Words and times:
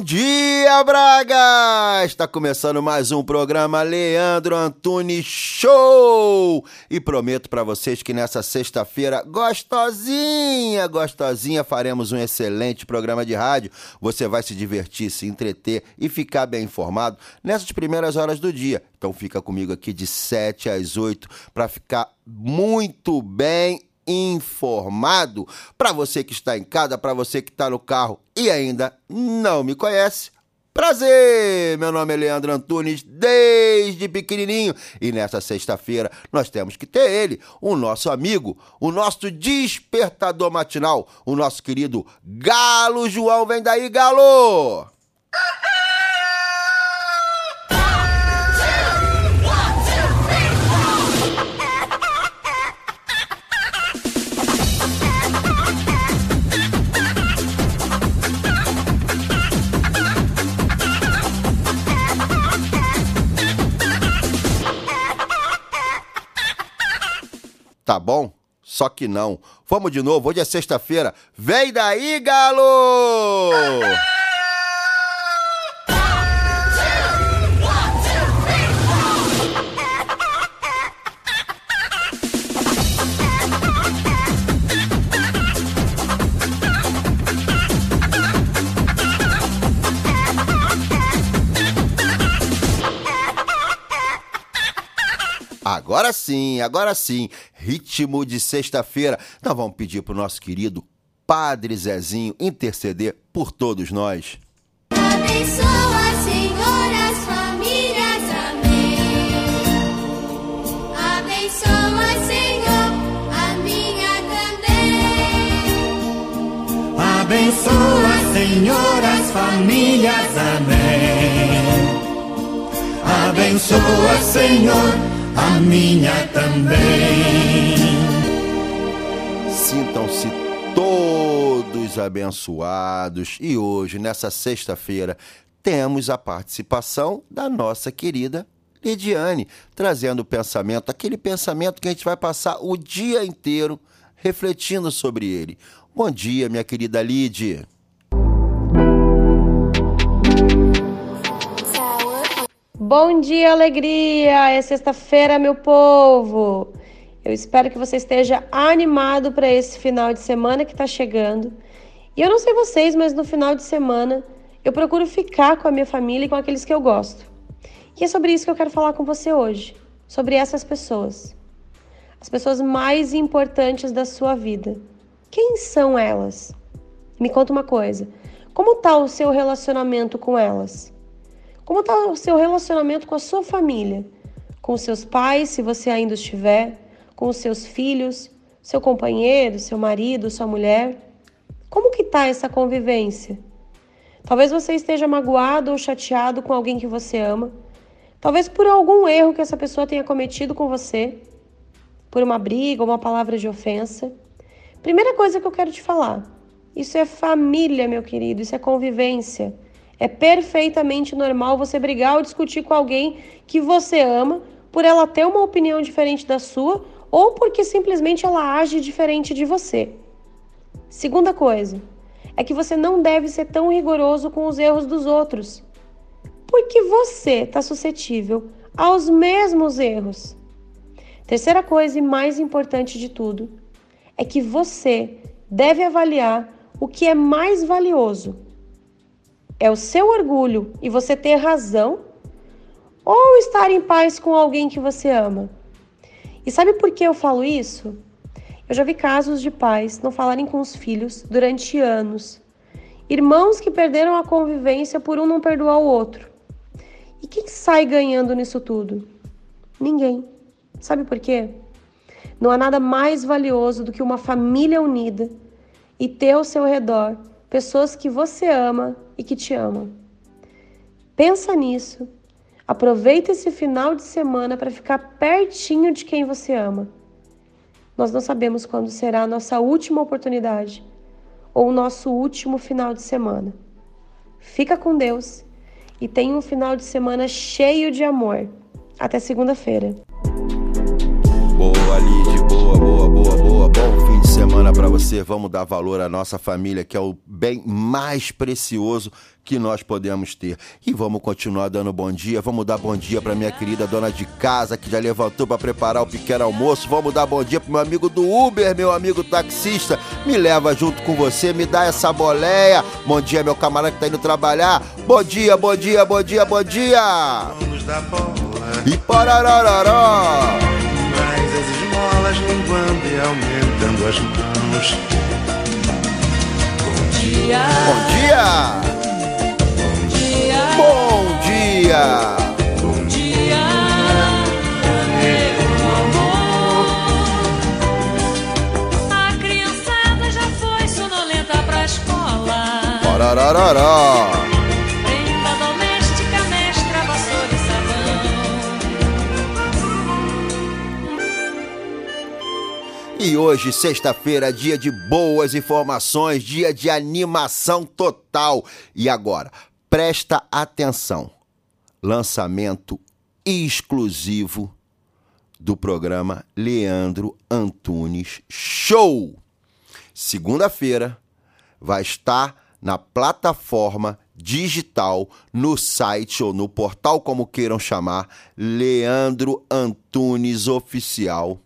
dia, 0.00 0.82
Braga! 0.82 2.04
Está 2.04 2.26
começando 2.26 2.82
mais 2.82 3.12
um 3.12 3.22
programa 3.22 3.82
Leandro 3.82 4.56
Antunes 4.56 5.24
Show! 5.24 6.64
E 6.90 7.00
prometo 7.00 7.48
para 7.48 7.62
vocês 7.62 8.02
que 8.02 8.12
nessa 8.12 8.42
sexta-feira, 8.42 9.22
gostosinha, 9.22 10.86
gostosinha, 10.86 11.62
faremos 11.62 12.12
um 12.12 12.16
excelente 12.16 12.86
programa 12.86 13.24
de 13.24 13.34
rádio. 13.34 13.70
Você 14.00 14.26
vai 14.26 14.42
se 14.42 14.54
divertir, 14.54 15.10
se 15.10 15.26
entreter 15.26 15.84
e 15.98 16.08
ficar 16.08 16.46
bem 16.46 16.64
informado 16.64 17.16
nessas 17.42 17.70
primeiras 17.70 18.16
horas 18.16 18.40
do 18.40 18.52
dia. 18.52 18.82
Então 18.96 19.12
fica 19.12 19.42
comigo 19.42 19.72
aqui 19.72 19.92
de 19.92 20.06
7 20.06 20.70
às 20.70 20.96
8 20.96 21.28
para 21.52 21.68
ficar 21.68 22.08
muito 22.26 23.20
bem 23.20 23.80
informado. 24.06 25.46
Para 25.76 25.92
você 25.92 26.24
que 26.24 26.32
está 26.32 26.56
em 26.56 26.64
casa, 26.64 26.98
para 26.98 27.14
você 27.14 27.40
que 27.40 27.50
está 27.50 27.70
no 27.70 27.78
carro 27.78 28.20
e 28.36 28.50
ainda 28.50 28.96
não 29.08 29.62
me 29.62 29.74
conhece, 29.74 30.34
Prazer! 30.74 31.78
Meu 31.78 31.92
nome 31.92 32.14
é 32.14 32.16
Leandro 32.16 32.50
Antunes, 32.50 33.00
desde 33.04 34.08
pequenininho. 34.08 34.74
E 35.00 35.12
nessa 35.12 35.40
sexta-feira 35.40 36.10
nós 36.32 36.50
temos 36.50 36.76
que 36.76 36.84
ter 36.84 37.08
ele, 37.08 37.40
o 37.60 37.76
nosso 37.76 38.10
amigo, 38.10 38.58
o 38.80 38.90
nosso 38.90 39.30
despertador 39.30 40.50
matinal, 40.50 41.06
o 41.24 41.36
nosso 41.36 41.62
querido 41.62 42.04
Galo 42.24 43.08
João. 43.08 43.46
Vem 43.46 43.62
daí, 43.62 43.88
Galo! 43.88 44.88
Tá 67.84 67.98
bom? 67.98 68.32
Só 68.62 68.88
que 68.88 69.06
não. 69.06 69.38
Vamos 69.68 69.92
de 69.92 70.02
novo, 70.02 70.28
hoje 70.30 70.40
é 70.40 70.44
sexta-feira. 70.44 71.14
Vem 71.36 71.72
daí, 71.72 72.18
galo! 72.20 73.50
Agora 95.94 96.12
sim, 96.12 96.60
agora 96.60 96.92
sim, 96.92 97.28
ritmo 97.52 98.26
de 98.26 98.40
sexta-feira. 98.40 99.16
Nós 99.40 99.56
vamos 99.56 99.76
pedir 99.76 100.02
para 100.02 100.12
o 100.12 100.16
nosso 100.16 100.40
querido 100.40 100.82
Padre 101.24 101.76
Zezinho 101.76 102.34
interceder 102.40 103.14
por 103.32 103.52
todos 103.52 103.92
nós. 103.92 104.36
Abençoa, 104.90 106.24
Senhor, 106.24 106.90
as 107.06 107.18
famílias. 107.24 108.24
Amém. 108.50 108.98
Abençoa, 110.98 112.10
Senhor, 112.26 112.90
a 113.30 113.54
minha 113.62 114.14
também. 114.34 115.70
Abençoa, 117.20 118.14
Senhor, 118.34 119.04
as 119.04 119.30
famílias. 119.30 120.32
Amém. 120.58 121.14
Abençoa, 123.28 124.20
Senhor, 124.22 125.13
a 125.36 125.60
minha 125.60 126.26
também. 126.28 127.76
Sintam-se 129.50 130.28
todos 130.74 131.98
abençoados 131.98 133.38
e 133.40 133.56
hoje, 133.56 133.98
nessa 133.98 134.30
sexta-feira, 134.30 135.16
temos 135.62 136.10
a 136.10 136.18
participação 136.18 137.22
da 137.30 137.48
nossa 137.48 137.90
querida 137.90 138.46
Lidiane, 138.84 139.48
trazendo 139.74 140.20
o 140.20 140.24
pensamento, 140.24 140.90
aquele 140.90 141.16
pensamento 141.16 141.80
que 141.80 141.88
a 141.88 141.90
gente 141.90 142.04
vai 142.04 142.16
passar 142.16 142.58
o 142.60 142.76
dia 142.76 143.24
inteiro 143.24 143.80
refletindo 144.14 144.90
sobre 144.90 145.26
ele. 145.26 145.58
Bom 145.94 146.10
dia, 146.10 146.48
minha 146.48 146.64
querida 146.64 147.02
Lid. 147.02 147.66
Bom 152.86 153.18
dia, 153.18 153.50
alegria! 153.50 154.50
É 154.50 154.60
sexta-feira, 154.60 155.38
meu 155.38 155.54
povo! 155.54 156.68
Eu 157.24 157.32
espero 157.32 157.70
que 157.70 157.78
você 157.78 157.96
esteja 157.96 158.44
animado 158.52 159.32
para 159.32 159.50
esse 159.50 159.78
final 159.78 160.12
de 160.12 160.20
semana 160.20 160.66
que 160.66 160.72
está 160.72 160.86
chegando. 160.86 161.50
E 162.14 162.20
eu 162.20 162.28
não 162.28 162.38
sei 162.38 162.52
vocês, 162.52 162.94
mas 162.94 163.14
no 163.14 163.24
final 163.24 163.54
de 163.54 163.62
semana 163.62 164.22
eu 164.62 164.70
procuro 164.70 165.06
ficar 165.06 165.56
com 165.56 165.66
a 165.66 165.70
minha 165.70 165.86
família 165.86 166.26
e 166.26 166.28
com 166.28 166.34
aqueles 166.34 166.62
que 166.62 166.74
eu 166.74 166.78
gosto. 166.78 167.24
E 167.98 168.04
é 168.04 168.06
sobre 168.06 168.34
isso 168.34 168.44
que 168.44 168.50
eu 168.50 168.54
quero 168.54 168.68
falar 168.68 168.92
com 168.92 169.02
você 169.02 169.32
hoje, 169.32 169.74
sobre 170.06 170.34
essas 170.34 170.62
pessoas. 170.62 171.34
As 172.20 172.28
pessoas 172.28 172.60
mais 172.60 173.14
importantes 173.14 173.92
da 173.92 174.04
sua 174.04 174.34
vida. 174.34 174.76
Quem 175.30 175.56
são 175.56 175.98
elas? 175.98 176.52
Me 177.18 177.30
conta 177.30 177.50
uma 177.50 177.64
coisa. 177.64 178.06
Como 178.52 178.72
está 178.72 178.94
o 178.98 179.08
seu 179.08 179.30
relacionamento 179.30 180.18
com 180.18 180.36
elas? 180.38 180.93
Como 181.64 181.80
está 181.80 182.06
o 182.06 182.16
seu 182.16 182.36
relacionamento 182.36 183.06
com 183.06 183.14
a 183.14 183.18
sua 183.18 183.42
família? 183.42 184.04
Com 184.60 184.76
seus 184.76 185.02
pais, 185.02 185.48
se 185.48 185.62
você 185.62 185.88
ainda 185.88 186.12
estiver, 186.12 186.78
com 187.16 187.26
os 187.26 187.38
seus 187.38 187.64
filhos, 187.64 188.30
seu 188.60 188.82
companheiro, 188.82 189.58
seu 189.58 189.78
marido, 189.78 190.30
sua 190.30 190.46
mulher? 190.46 190.98
Como 191.70 191.90
que 191.90 192.02
está 192.02 192.26
essa 192.26 192.50
convivência? 192.50 193.38
Talvez 194.24 194.50
você 194.50 194.74
esteja 194.74 195.08
magoado 195.08 195.70
ou 195.70 195.78
chateado 195.78 196.42
com 196.42 196.52
alguém 196.52 196.78
que 196.78 196.86
você 196.86 197.18
ama. 197.18 197.50
Talvez 198.20 198.46
por 198.46 198.66
algum 198.66 199.08
erro 199.08 199.32
que 199.32 199.40
essa 199.40 199.56
pessoa 199.56 199.86
tenha 199.86 200.04
cometido 200.04 200.54
com 200.54 200.68
você, 200.68 201.18
por 202.10 202.22
uma 202.22 202.38
briga 202.38 202.82
ou 202.82 202.88
uma 202.88 202.98
palavra 202.98 203.38
de 203.38 203.48
ofensa. 203.48 204.12
Primeira 204.82 205.14
coisa 205.14 205.40
que 205.40 205.46
eu 205.46 205.50
quero 205.50 205.72
te 205.72 205.80
falar: 205.80 206.22
isso 206.76 206.98
é 206.98 207.06
família, 207.06 207.88
meu 207.88 208.02
querido, 208.02 208.42
isso 208.42 208.54
é 208.54 208.58
convivência. 208.58 209.54
É 209.98 210.08
perfeitamente 210.08 211.14
normal 211.14 211.56
você 211.56 211.78
brigar 211.78 212.16
ou 212.16 212.22
discutir 212.22 212.62
com 212.62 212.74
alguém 212.74 213.18
que 213.46 213.60
você 213.60 214.00
ama 214.00 214.42
por 214.72 214.84
ela 214.84 215.06
ter 215.06 215.26
uma 215.26 215.42
opinião 215.42 215.80
diferente 215.80 216.26
da 216.26 216.38
sua 216.38 216.84
ou 217.10 217.32
porque 217.32 217.62
simplesmente 217.62 218.26
ela 218.26 218.58
age 218.58 218.80
diferente 218.80 219.32
de 219.32 219.44
você. 219.44 219.90
Segunda 220.88 221.32
coisa 221.32 221.80
é 222.36 222.42
que 222.42 222.52
você 222.52 222.76
não 222.76 223.00
deve 223.00 223.28
ser 223.28 223.46
tão 223.46 223.68
rigoroso 223.68 224.30
com 224.30 224.48
os 224.48 224.58
erros 224.58 224.86
dos 224.86 225.06
outros, 225.06 225.62
porque 226.46 226.82
você 226.82 227.42
está 227.42 227.62
suscetível 227.62 228.48
aos 228.76 229.08
mesmos 229.08 229.78
erros. 229.78 230.36
Terceira 231.26 231.62
coisa 231.62 231.98
e 231.98 232.02
mais 232.02 232.40
importante 232.40 232.98
de 232.98 233.08
tudo 233.08 233.48
é 234.16 234.24
que 234.24 234.40
você 234.40 235.18
deve 235.48 235.82
avaliar 235.82 236.52
o 236.80 236.88
que 236.88 237.06
é 237.06 237.14
mais 237.14 237.62
valioso 237.62 238.43
é 239.58 239.70
o 239.70 239.76
seu 239.76 240.08
orgulho 240.08 240.72
e 240.82 240.88
você 240.88 241.16
ter 241.16 241.36
razão 241.36 242.00
ou 243.04 243.36
estar 243.38 243.70
em 243.70 243.80
paz 243.80 244.18
com 244.18 244.34
alguém 244.34 244.68
que 244.68 244.80
você 244.80 245.10
ama? 245.10 245.48
E 246.44 246.50
sabe 246.50 246.74
por 246.74 246.90
que 246.90 247.04
eu 247.04 247.14
falo 247.14 247.44
isso? 247.44 247.96
Eu 248.68 248.74
já 248.74 248.84
vi 248.84 248.94
casos 248.94 249.40
de 249.40 249.50
pais 249.50 250.00
não 250.00 250.10
falarem 250.10 250.46
com 250.46 250.60
os 250.60 250.74
filhos 250.74 251.22
durante 251.22 251.78
anos. 251.78 252.40
Irmãos 253.08 253.60
que 253.60 253.70
perderam 253.70 254.16
a 254.16 254.24
convivência 254.24 254.98
por 254.98 255.18
um 255.18 255.26
não 255.26 255.40
perdoar 255.40 255.78
o 255.78 255.84
outro. 255.84 256.30
E 257.22 257.26
quem 257.26 257.46
sai 257.46 257.84
ganhando 257.84 258.34
nisso 258.34 258.60
tudo? 258.60 259.06
Ninguém. 259.78 260.24
Sabe 260.80 261.04
por 261.04 261.18
quê? 261.18 261.50
Não 262.40 262.50
há 262.50 262.58
nada 262.58 262.80
mais 262.80 263.24
valioso 263.24 263.84
do 263.84 263.92
que 263.92 264.02
uma 264.02 264.18
família 264.18 264.80
unida 264.82 265.30
e 265.98 266.08
ter 266.08 266.32
ao 266.32 266.44
seu 266.44 266.64
redor 266.64 267.16
pessoas 267.54 267.94
que 267.94 268.10
você 268.10 268.46
ama 268.46 268.96
e 269.16 269.22
que 269.22 269.36
te 269.36 269.54
amam. 269.54 269.92
Pensa 271.14 271.54
nisso. 271.54 272.08
Aproveita 272.66 273.30
esse 273.30 273.48
final 273.52 273.94
de 273.94 274.02
semana 274.02 274.56
para 274.56 274.72
ficar 274.72 274.98
pertinho 275.20 275.92
de 275.92 276.04
quem 276.04 276.24
você 276.24 276.52
ama. 276.52 276.88
Nós 277.96 278.10
não 278.10 278.20
sabemos 278.20 278.66
quando 278.66 278.90
será 278.90 279.22
a 279.22 279.26
nossa 279.28 279.60
última 279.60 280.02
oportunidade 280.02 280.84
ou 281.54 281.68
o 281.68 281.72
nosso 281.72 282.10
último 282.10 282.58
final 282.58 282.92
de 282.92 283.02
semana. 283.02 283.54
Fica 284.40 284.76
com 284.76 284.98
Deus 284.98 285.44
e 286.00 286.08
tenha 286.08 286.36
um 286.36 286.42
final 286.42 286.74
de 286.74 286.82
semana 286.82 287.28
cheio 287.28 287.92
de 287.92 288.02
amor. 288.02 288.48
Até 288.98 289.20
segunda-feira. 289.20 289.94
Boa, 291.56 291.98
Lid, 292.00 292.42
boa, 292.48 292.76
boa, 292.76 293.08
boa, 293.08 293.36
boa. 293.36 293.68
Bom 293.68 294.06
fim 294.06 294.23
semana 294.34 294.72
para 294.72 294.88
você. 294.88 295.22
Vamos 295.22 295.48
dar 295.48 295.64
valor 295.64 296.00
à 296.00 296.08
nossa 296.08 296.38
família, 296.40 296.84
que 296.84 296.96
é 296.96 297.00
o 297.00 297.16
bem 297.24 297.62
mais 297.64 298.32
precioso 298.32 299.12
que 299.44 299.60
nós 299.60 299.80
podemos 299.80 300.34
ter. 300.34 300.58
E 300.84 300.92
vamos 300.92 301.22
continuar 301.22 301.68
dando 301.68 301.92
bom 301.92 302.10
dia. 302.10 302.42
Vamos 302.42 302.64
dar 302.66 302.76
bom 302.76 302.96
dia 302.96 303.22
para 303.22 303.32
minha 303.36 303.52
querida 303.52 303.86
dona 303.86 304.10
de 304.10 304.24
casa, 304.24 304.76
que 304.76 304.90
já 304.90 304.98
levantou 304.98 305.46
para 305.46 305.56
preparar 305.56 306.02
o 306.02 306.06
pequeno 306.06 306.42
almoço. 306.44 306.88
Vamos 306.88 307.14
dar 307.14 307.26
bom 307.26 307.44
dia 307.44 307.60
pro 307.60 307.70
meu 307.70 307.80
amigo 307.80 308.08
do 308.08 308.28
Uber, 308.28 308.76
meu 308.76 308.90
amigo 308.90 309.22
taxista. 309.22 310.00
Me 310.26 310.36
leva 310.36 310.74
junto 310.74 311.00
com 311.02 311.14
você, 311.14 311.52
me 311.52 311.64
dá 311.64 311.84
essa 311.84 312.12
boleia. 312.12 312.84
Bom 313.06 313.20
dia, 313.20 313.44
meu 313.44 313.54
camarada 313.54 313.92
que 313.94 314.00
tá 314.00 314.08
indo 314.08 314.18
trabalhar. 314.18 314.82
Bom 315.06 315.22
dia, 315.22 315.56
bom 315.56 315.76
dia, 315.76 316.04
bom 316.04 316.22
dia, 316.22 316.44
bom 316.44 316.62
dia. 316.64 317.52
donos 317.60 317.84
da 317.84 318.00
bola, 318.00 318.34
E 318.84 318.96
parararará. 318.96 320.58
mas 321.16 321.83
as 322.14 322.36
esmolas 322.36 322.36
linguando 322.36 323.06
e 323.06 323.20
aumentando 323.20 324.08
as 324.08 324.18
mãos. 324.20 324.96
Bom 326.84 327.10
dia, 327.18 327.66
Bom 327.86 327.98
dia! 328.14 328.44
Bom 330.76 331.38
dia! 331.42 332.36
bom 332.80 333.04
dia, 333.06 333.58
A 339.10 339.36
criançada 339.38 340.30
já 340.30 340.46
foi 340.60 340.88
sonolenta 340.88 341.58
pra 341.66 341.84
escola. 341.84 343.00
Parararará. 343.02 344.53
E 353.18 353.36
hoje, 353.36 353.72
sexta-feira, 353.72 354.52
dia 354.52 354.76
de 354.76 354.90
boas 355.08 355.54
informações, 355.54 356.42
dia 356.42 356.74
de 356.74 356.90
animação 356.90 357.84
total. 357.84 358.64
E 358.94 359.08
agora, 359.08 359.50
presta 359.88 360.42
atenção. 360.50 361.30
Lançamento 362.02 363.00
exclusivo 363.46 364.74
do 365.60 365.76
programa 365.76 366.44
Leandro 366.56 367.38
Antunes 367.48 368.42
Show. 368.48 369.40
Segunda-feira 370.12 371.16
vai 371.80 372.02
estar 372.02 372.62
na 372.82 372.98
plataforma 372.98 374.18
digital, 374.34 375.30
no 375.52 375.76
site 375.76 376.42
ou 376.42 376.52
no 376.52 376.68
portal, 376.68 377.20
como 377.20 377.46
queiram 377.46 377.78
chamar, 377.78 378.28
Leandro 378.56 379.64
Antunes 379.70 380.66
Oficial 380.66 381.60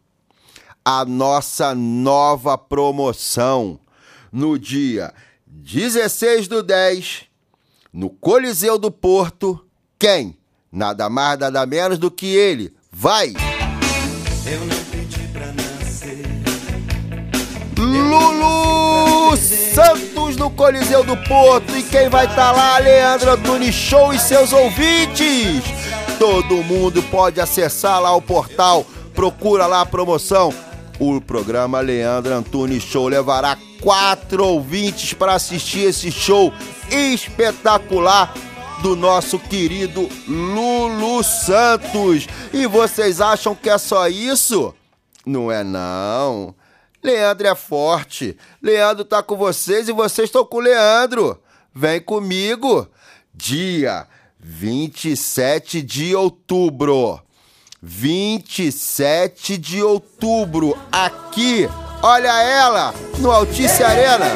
a 0.90 1.04
nossa 1.04 1.74
nova 1.74 2.56
promoção 2.56 3.78
no 4.32 4.58
dia 4.58 5.12
16 5.46 6.48
do 6.48 6.62
10, 6.62 7.24
no 7.92 8.08
Coliseu 8.08 8.78
do 8.78 8.90
Porto. 8.90 9.62
Quem? 9.98 10.34
Nada 10.72 11.10
mais, 11.10 11.38
nada 11.38 11.66
menos 11.66 11.98
do 11.98 12.10
que 12.10 12.34
ele. 12.34 12.74
Vai! 12.90 13.34
Lulu 17.76 19.36
Santos 19.36 20.38
no 20.38 20.50
Coliseu 20.50 21.04
do 21.04 21.18
Porto. 21.18 21.76
E 21.76 21.82
quem 21.82 22.08
vai 22.08 22.24
estar 22.24 22.50
lá? 22.52 22.78
Leandro 22.78 23.32
Antunes 23.32 23.74
Show 23.74 24.14
e 24.14 24.18
seus 24.18 24.54
ouvintes. 24.54 25.64
Todo 26.18 26.64
mundo 26.64 27.02
pode 27.10 27.42
acessar 27.42 28.00
lá 28.00 28.16
o 28.16 28.22
portal. 28.22 28.86
Procura 29.14 29.66
lá 29.66 29.82
a 29.82 29.86
promoção. 29.86 30.50
O 31.00 31.20
programa 31.20 31.80
Leandro 31.80 32.34
Antunes 32.34 32.82
Show 32.82 33.06
levará 33.06 33.56
quatro 33.80 34.44
ouvintes 34.44 35.12
para 35.12 35.34
assistir 35.34 35.80
esse 35.88 36.10
show 36.10 36.52
espetacular 36.90 38.34
do 38.82 38.96
nosso 38.96 39.38
querido 39.38 40.08
Lulu 40.26 41.22
Santos. 41.22 42.26
E 42.52 42.66
vocês 42.66 43.20
acham 43.20 43.54
que 43.54 43.70
é 43.70 43.78
só 43.78 44.08
isso? 44.08 44.74
Não 45.24 45.52
é 45.52 45.62
não. 45.62 46.52
Leandro 47.00 47.46
é 47.46 47.54
forte. 47.54 48.36
Leandro 48.60 49.04
tá 49.04 49.22
com 49.22 49.36
vocês 49.36 49.88
e 49.88 49.92
vocês 49.92 50.28
estão 50.28 50.44
com 50.44 50.56
o 50.56 50.60
Leandro. 50.60 51.40
Vem 51.72 52.00
comigo. 52.00 52.88
Dia 53.32 54.04
27 54.40 55.80
de 55.80 56.16
outubro. 56.16 57.20
27 57.80 59.56
de 59.56 59.80
outubro, 59.82 60.76
aqui, 60.90 61.68
olha 62.02 62.42
ela, 62.42 62.92
no 63.18 63.30
Altice 63.30 63.84
Arena. 63.84 64.26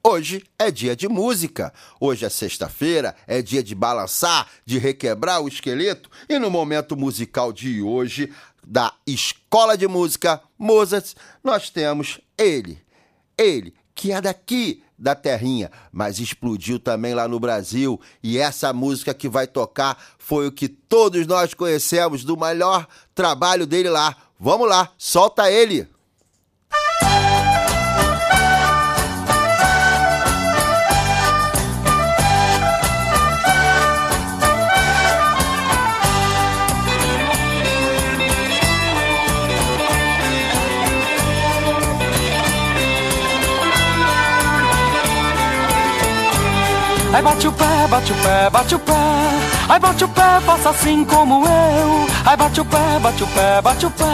Hoje 0.04 0.44
é 0.58 0.72
dia 0.72 0.96
de 0.96 1.08
música. 1.08 1.74
Hoje 2.00 2.26
é 2.26 2.30
sexta-feira, 2.30 3.16
é 3.26 3.42
dia 3.42 3.62
de 3.62 3.76
balançar, 3.76 4.48
de 4.66 4.78
requebrar 4.78 5.42
o 5.42 5.48
esqueleto. 5.48 6.10
E 6.30 6.40
no 6.40 6.50
momento 6.50 6.96
musical 6.96 7.52
de 7.52 7.82
hoje, 7.82 8.32
da 8.66 8.94
Escola 9.06 9.78
de 9.78 9.88
Música 9.88 10.42
Mozart, 10.58 11.14
nós 11.44 11.70
temos 11.70 12.20
ele. 12.38 12.80
Ele, 13.38 13.74
que 13.94 14.12
é 14.12 14.22
daqui 14.22 14.84
da 14.98 15.14
terrinha, 15.14 15.72
mas 15.92 16.20
explodiu 16.20 16.80
também 16.80 17.14
lá 17.14 17.28
no 17.28 17.40
Brasil. 17.40 18.00
E 18.24 18.38
essa 18.38 18.74
música 18.74 19.14
que 19.14 19.30
vai 19.30 19.46
tocar 19.46 20.02
foi 20.18 20.48
o 20.48 20.52
que 20.52 20.68
todos 20.68 21.28
nós 21.28 21.54
conhecemos 21.54 22.24
do 22.24 22.38
melhor 22.38 22.88
trabalho 23.14 23.68
dele 23.68 23.90
lá. 23.90 24.16
Vamos 24.40 24.68
lá, 24.68 24.92
solta 24.98 25.52
ele! 25.52 25.88
Ai 47.18 47.24
bate 47.24 47.48
o 47.48 47.52
pé, 47.52 47.88
bate 47.90 48.12
o 48.12 48.16
pé, 48.16 48.50
bate 48.52 48.76
o 48.76 48.80
pé. 48.80 48.94
Ai 49.68 49.80
bate 49.80 50.04
o 50.04 50.08
pé, 50.08 50.40
faça 50.46 50.70
assim 50.70 51.04
como 51.04 51.44
eu. 51.48 52.08
Ai 52.24 52.38
bate 52.38 52.62
o 52.62 52.66
pé, 52.66 53.00
bate 53.02 53.24
o 53.24 53.28
pé, 53.28 53.60
bate 53.60 53.86
o 53.88 53.90
pé. 53.90 54.06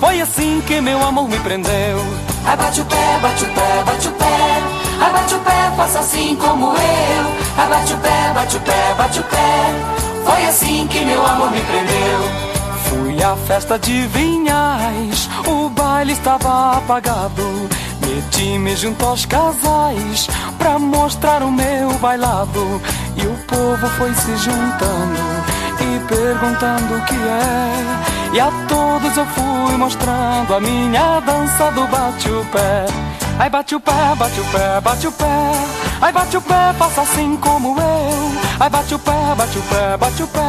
Foi 0.00 0.20
assim 0.20 0.60
que 0.66 0.80
meu 0.80 1.00
amor 1.04 1.28
me 1.28 1.38
prendeu. 1.38 2.00
Ai 2.44 2.56
bate 2.56 2.80
o 2.80 2.84
pé, 2.84 3.18
bate 3.22 3.44
o 3.44 3.46
pé, 3.46 3.82
bate 3.86 4.08
o 4.08 4.10
pé. 4.10 4.62
Ai 5.00 5.12
bate 5.12 5.34
o 5.36 5.38
pé, 5.38 5.72
faça 5.76 6.00
assim 6.00 6.34
como 6.34 6.72
eu. 6.72 7.26
Ai 7.58 7.68
bate 7.68 7.92
o 7.92 7.96
pé, 7.98 8.32
bate 8.34 8.56
o 8.56 8.60
pé, 8.60 8.94
bate 8.98 9.20
o 9.20 9.22
pé. 9.22 10.24
Foi 10.24 10.46
assim 10.46 10.86
que 10.88 11.04
meu 11.04 11.24
amor 11.24 11.52
me 11.52 11.60
prendeu. 11.60 12.46
Fui 12.88 13.22
à 13.22 13.36
festa 13.36 13.78
de 13.78 14.04
vinhais, 14.08 15.30
o 15.46 15.68
baile 15.68 16.12
estava 16.12 16.78
apagado. 16.78 17.68
Meti-me 18.06 18.76
junto 18.76 19.04
aos 19.04 19.26
casais 19.26 20.28
pra 20.58 20.78
mostrar 20.78 21.42
o 21.42 21.50
meu 21.50 21.92
bailado. 21.98 22.80
E 23.16 23.26
o 23.26 23.34
povo 23.46 23.86
foi 23.98 24.14
se 24.14 24.36
juntando 24.36 25.20
e 25.80 25.98
perguntando 26.06 26.96
o 26.96 27.04
que 27.04 27.14
é. 27.14 28.06
E 28.32 28.40
a 28.40 28.50
todos 28.68 29.16
eu 29.16 29.26
fui 29.26 29.76
mostrando 29.76 30.54
a 30.54 30.60
minha 30.60 31.20
dança 31.20 31.72
do 31.72 31.86
bate 31.88 32.30
o 32.30 32.44
pé. 32.46 32.86
Ai 33.38 33.50
bate 33.50 33.74
o 33.74 33.80
pé, 33.80 34.14
bate 34.16 34.40
o 34.40 34.44
pé, 34.44 34.80
bate 34.80 35.06
o 35.08 35.12
pé. 35.12 35.52
Ai 36.00 36.12
bate 36.12 36.36
o 36.36 36.40
pé, 36.40 36.74
faça 36.78 37.00
assim 37.02 37.36
como 37.36 37.76
eu. 37.76 38.32
Ai 38.60 38.70
bate 38.70 38.94
o 38.94 38.98
pé, 38.98 39.34
bate 39.36 39.58
o 39.58 39.62
pé, 39.62 39.96
bate 39.96 40.22
o 40.22 40.26
pé. 40.28 40.40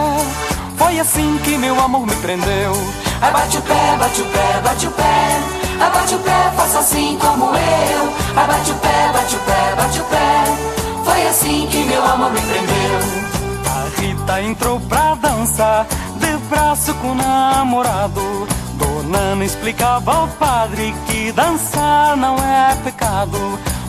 Foi 0.77 0.99
assim 0.99 1.39
que 1.43 1.57
meu 1.57 1.79
amor 1.81 2.05
me 2.05 2.15
prendeu. 2.17 2.73
Ai 3.19 3.31
bate 3.31 3.57
o 3.57 3.61
pé, 3.61 3.97
bate 3.97 4.21
o 4.21 4.25
pé, 4.25 4.61
bate 4.63 4.87
o 4.87 4.91
pé. 4.91 5.56
Ai 5.79 5.91
bate 5.91 6.15
o 6.15 6.19
pé, 6.19 6.51
faça 6.55 6.79
assim 6.79 7.17
como 7.19 7.45
eu. 7.45 8.13
Ai 8.35 8.47
bate 8.47 8.71
o 8.71 8.75
pé, 8.75 9.11
bate 9.13 9.35
o 9.35 9.39
pé, 9.39 9.75
bate 9.75 9.99
o 9.99 10.03
pé. 10.05 10.43
Foi 11.05 11.27
assim 11.27 11.67
que 11.67 11.85
meu 11.85 12.05
amor 12.05 12.31
me 12.31 12.41
prendeu. 12.41 12.99
A 13.65 14.01
Rita 14.01 14.41
entrou 14.41 14.79
pra 14.81 15.15
dança, 15.15 15.85
de 16.15 16.37
braço 16.49 16.93
com 16.95 17.11
o 17.11 17.15
namorado. 17.15 18.47
Dona 18.73 19.45
explicava 19.45 20.13
ao 20.13 20.27
padre 20.27 20.93
que 21.07 21.31
dançar 21.31 22.17
não 22.17 22.35
é 22.37 22.75
pecado. 22.83 23.37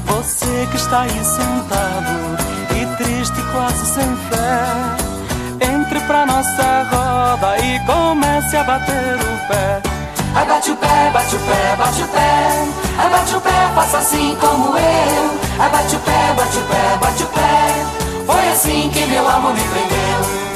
Você 0.06 0.68
que 0.70 0.76
está 0.76 1.02
aí 1.02 1.24
sentado 1.24 2.36
e 2.76 2.96
triste, 2.96 3.42
quase 3.52 3.86
sem 3.86 4.16
fé. 4.28 5.74
Entre 5.74 6.00
pra 6.00 6.24
nossa 6.26 6.86
roda 6.90 7.58
e 7.58 7.80
comece 7.86 8.56
a 8.56 8.64
bater 8.64 9.16
o 9.16 9.48
pé. 9.48 9.97
Ai 10.38 10.46
bate 10.46 10.70
o 10.70 10.76
pé, 10.76 11.10
bate 11.12 11.34
o 11.34 11.38
pé, 11.40 11.76
bate 11.76 12.00
o 12.00 12.06
pé. 12.06 12.68
Ai 12.96 13.10
bate 13.10 13.34
o 13.34 13.40
pé, 13.40 13.50
faça 13.74 13.98
assim 13.98 14.36
como 14.40 14.68
eu. 14.78 15.40
Ai 15.58 15.68
bate 15.68 15.96
o 15.96 15.98
pé, 15.98 16.32
bate 16.36 16.58
o 16.58 16.62
pé, 16.62 16.98
bate 17.00 17.22
o 17.24 17.26
pé. 17.26 18.24
Foi 18.24 18.48
assim 18.50 18.88
que 18.88 19.04
meu 19.06 19.28
amor 19.28 19.52
me 19.52 19.60
prendeu. 19.62 20.47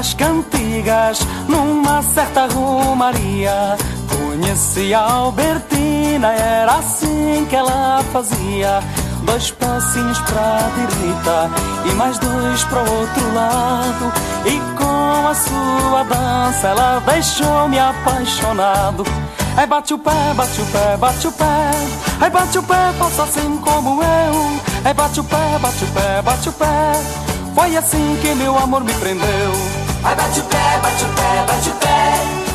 Umas 0.00 0.14
cantigas 0.14 1.18
numa 1.46 2.00
certa 2.00 2.46
romaria. 2.46 3.76
Conheci 4.08 4.94
a 4.94 5.00
Albertina, 5.00 6.32
era 6.32 6.76
assim 6.76 7.46
que 7.50 7.54
ela 7.54 8.02
fazia. 8.10 8.80
Dois 9.24 9.50
passinhos 9.50 10.18
pra 10.20 10.70
direita 10.74 11.50
e 11.84 11.92
mais 11.96 12.18
dois 12.18 12.64
pro 12.64 12.78
outro 12.78 13.34
lado. 13.34 14.10
E 14.46 14.58
com 14.78 15.28
a 15.28 15.34
sua 15.34 16.02
dança 16.04 16.68
ela 16.68 17.02
deixou-me 17.04 17.78
apaixonado. 17.78 19.04
Ai 19.54 19.66
bate 19.66 19.92
o 19.92 19.98
pé, 19.98 20.32
bate 20.34 20.62
o 20.62 20.64
pé, 20.64 20.96
bate 20.96 21.26
o 21.26 21.32
pé. 21.32 21.70
Ai 22.22 22.30
bate 22.30 22.56
o 22.56 22.62
pé, 22.62 22.94
faça 22.98 23.24
assim 23.24 23.58
como 23.58 24.02
eu. 24.02 24.60
Ai 24.82 24.94
bate 24.94 25.20
o 25.20 25.24
pé, 25.24 25.58
bate 25.60 25.84
o 25.84 25.88
pé, 25.88 26.22
bate 26.22 26.48
o 26.48 26.52
pé. 26.52 26.92
Foi 27.54 27.76
assim 27.76 28.16
que 28.22 28.34
meu 28.34 28.56
amor 28.58 28.82
me 28.82 28.94
prendeu. 28.94 29.79
Ai 30.02 30.14
bate 30.14 30.40
o 30.40 30.44
pé, 30.44 30.78
bate 30.82 31.04
o 31.04 31.08
pé, 31.08 31.44
bate 31.46 31.68
o 31.68 31.74
pé. 31.74 32.14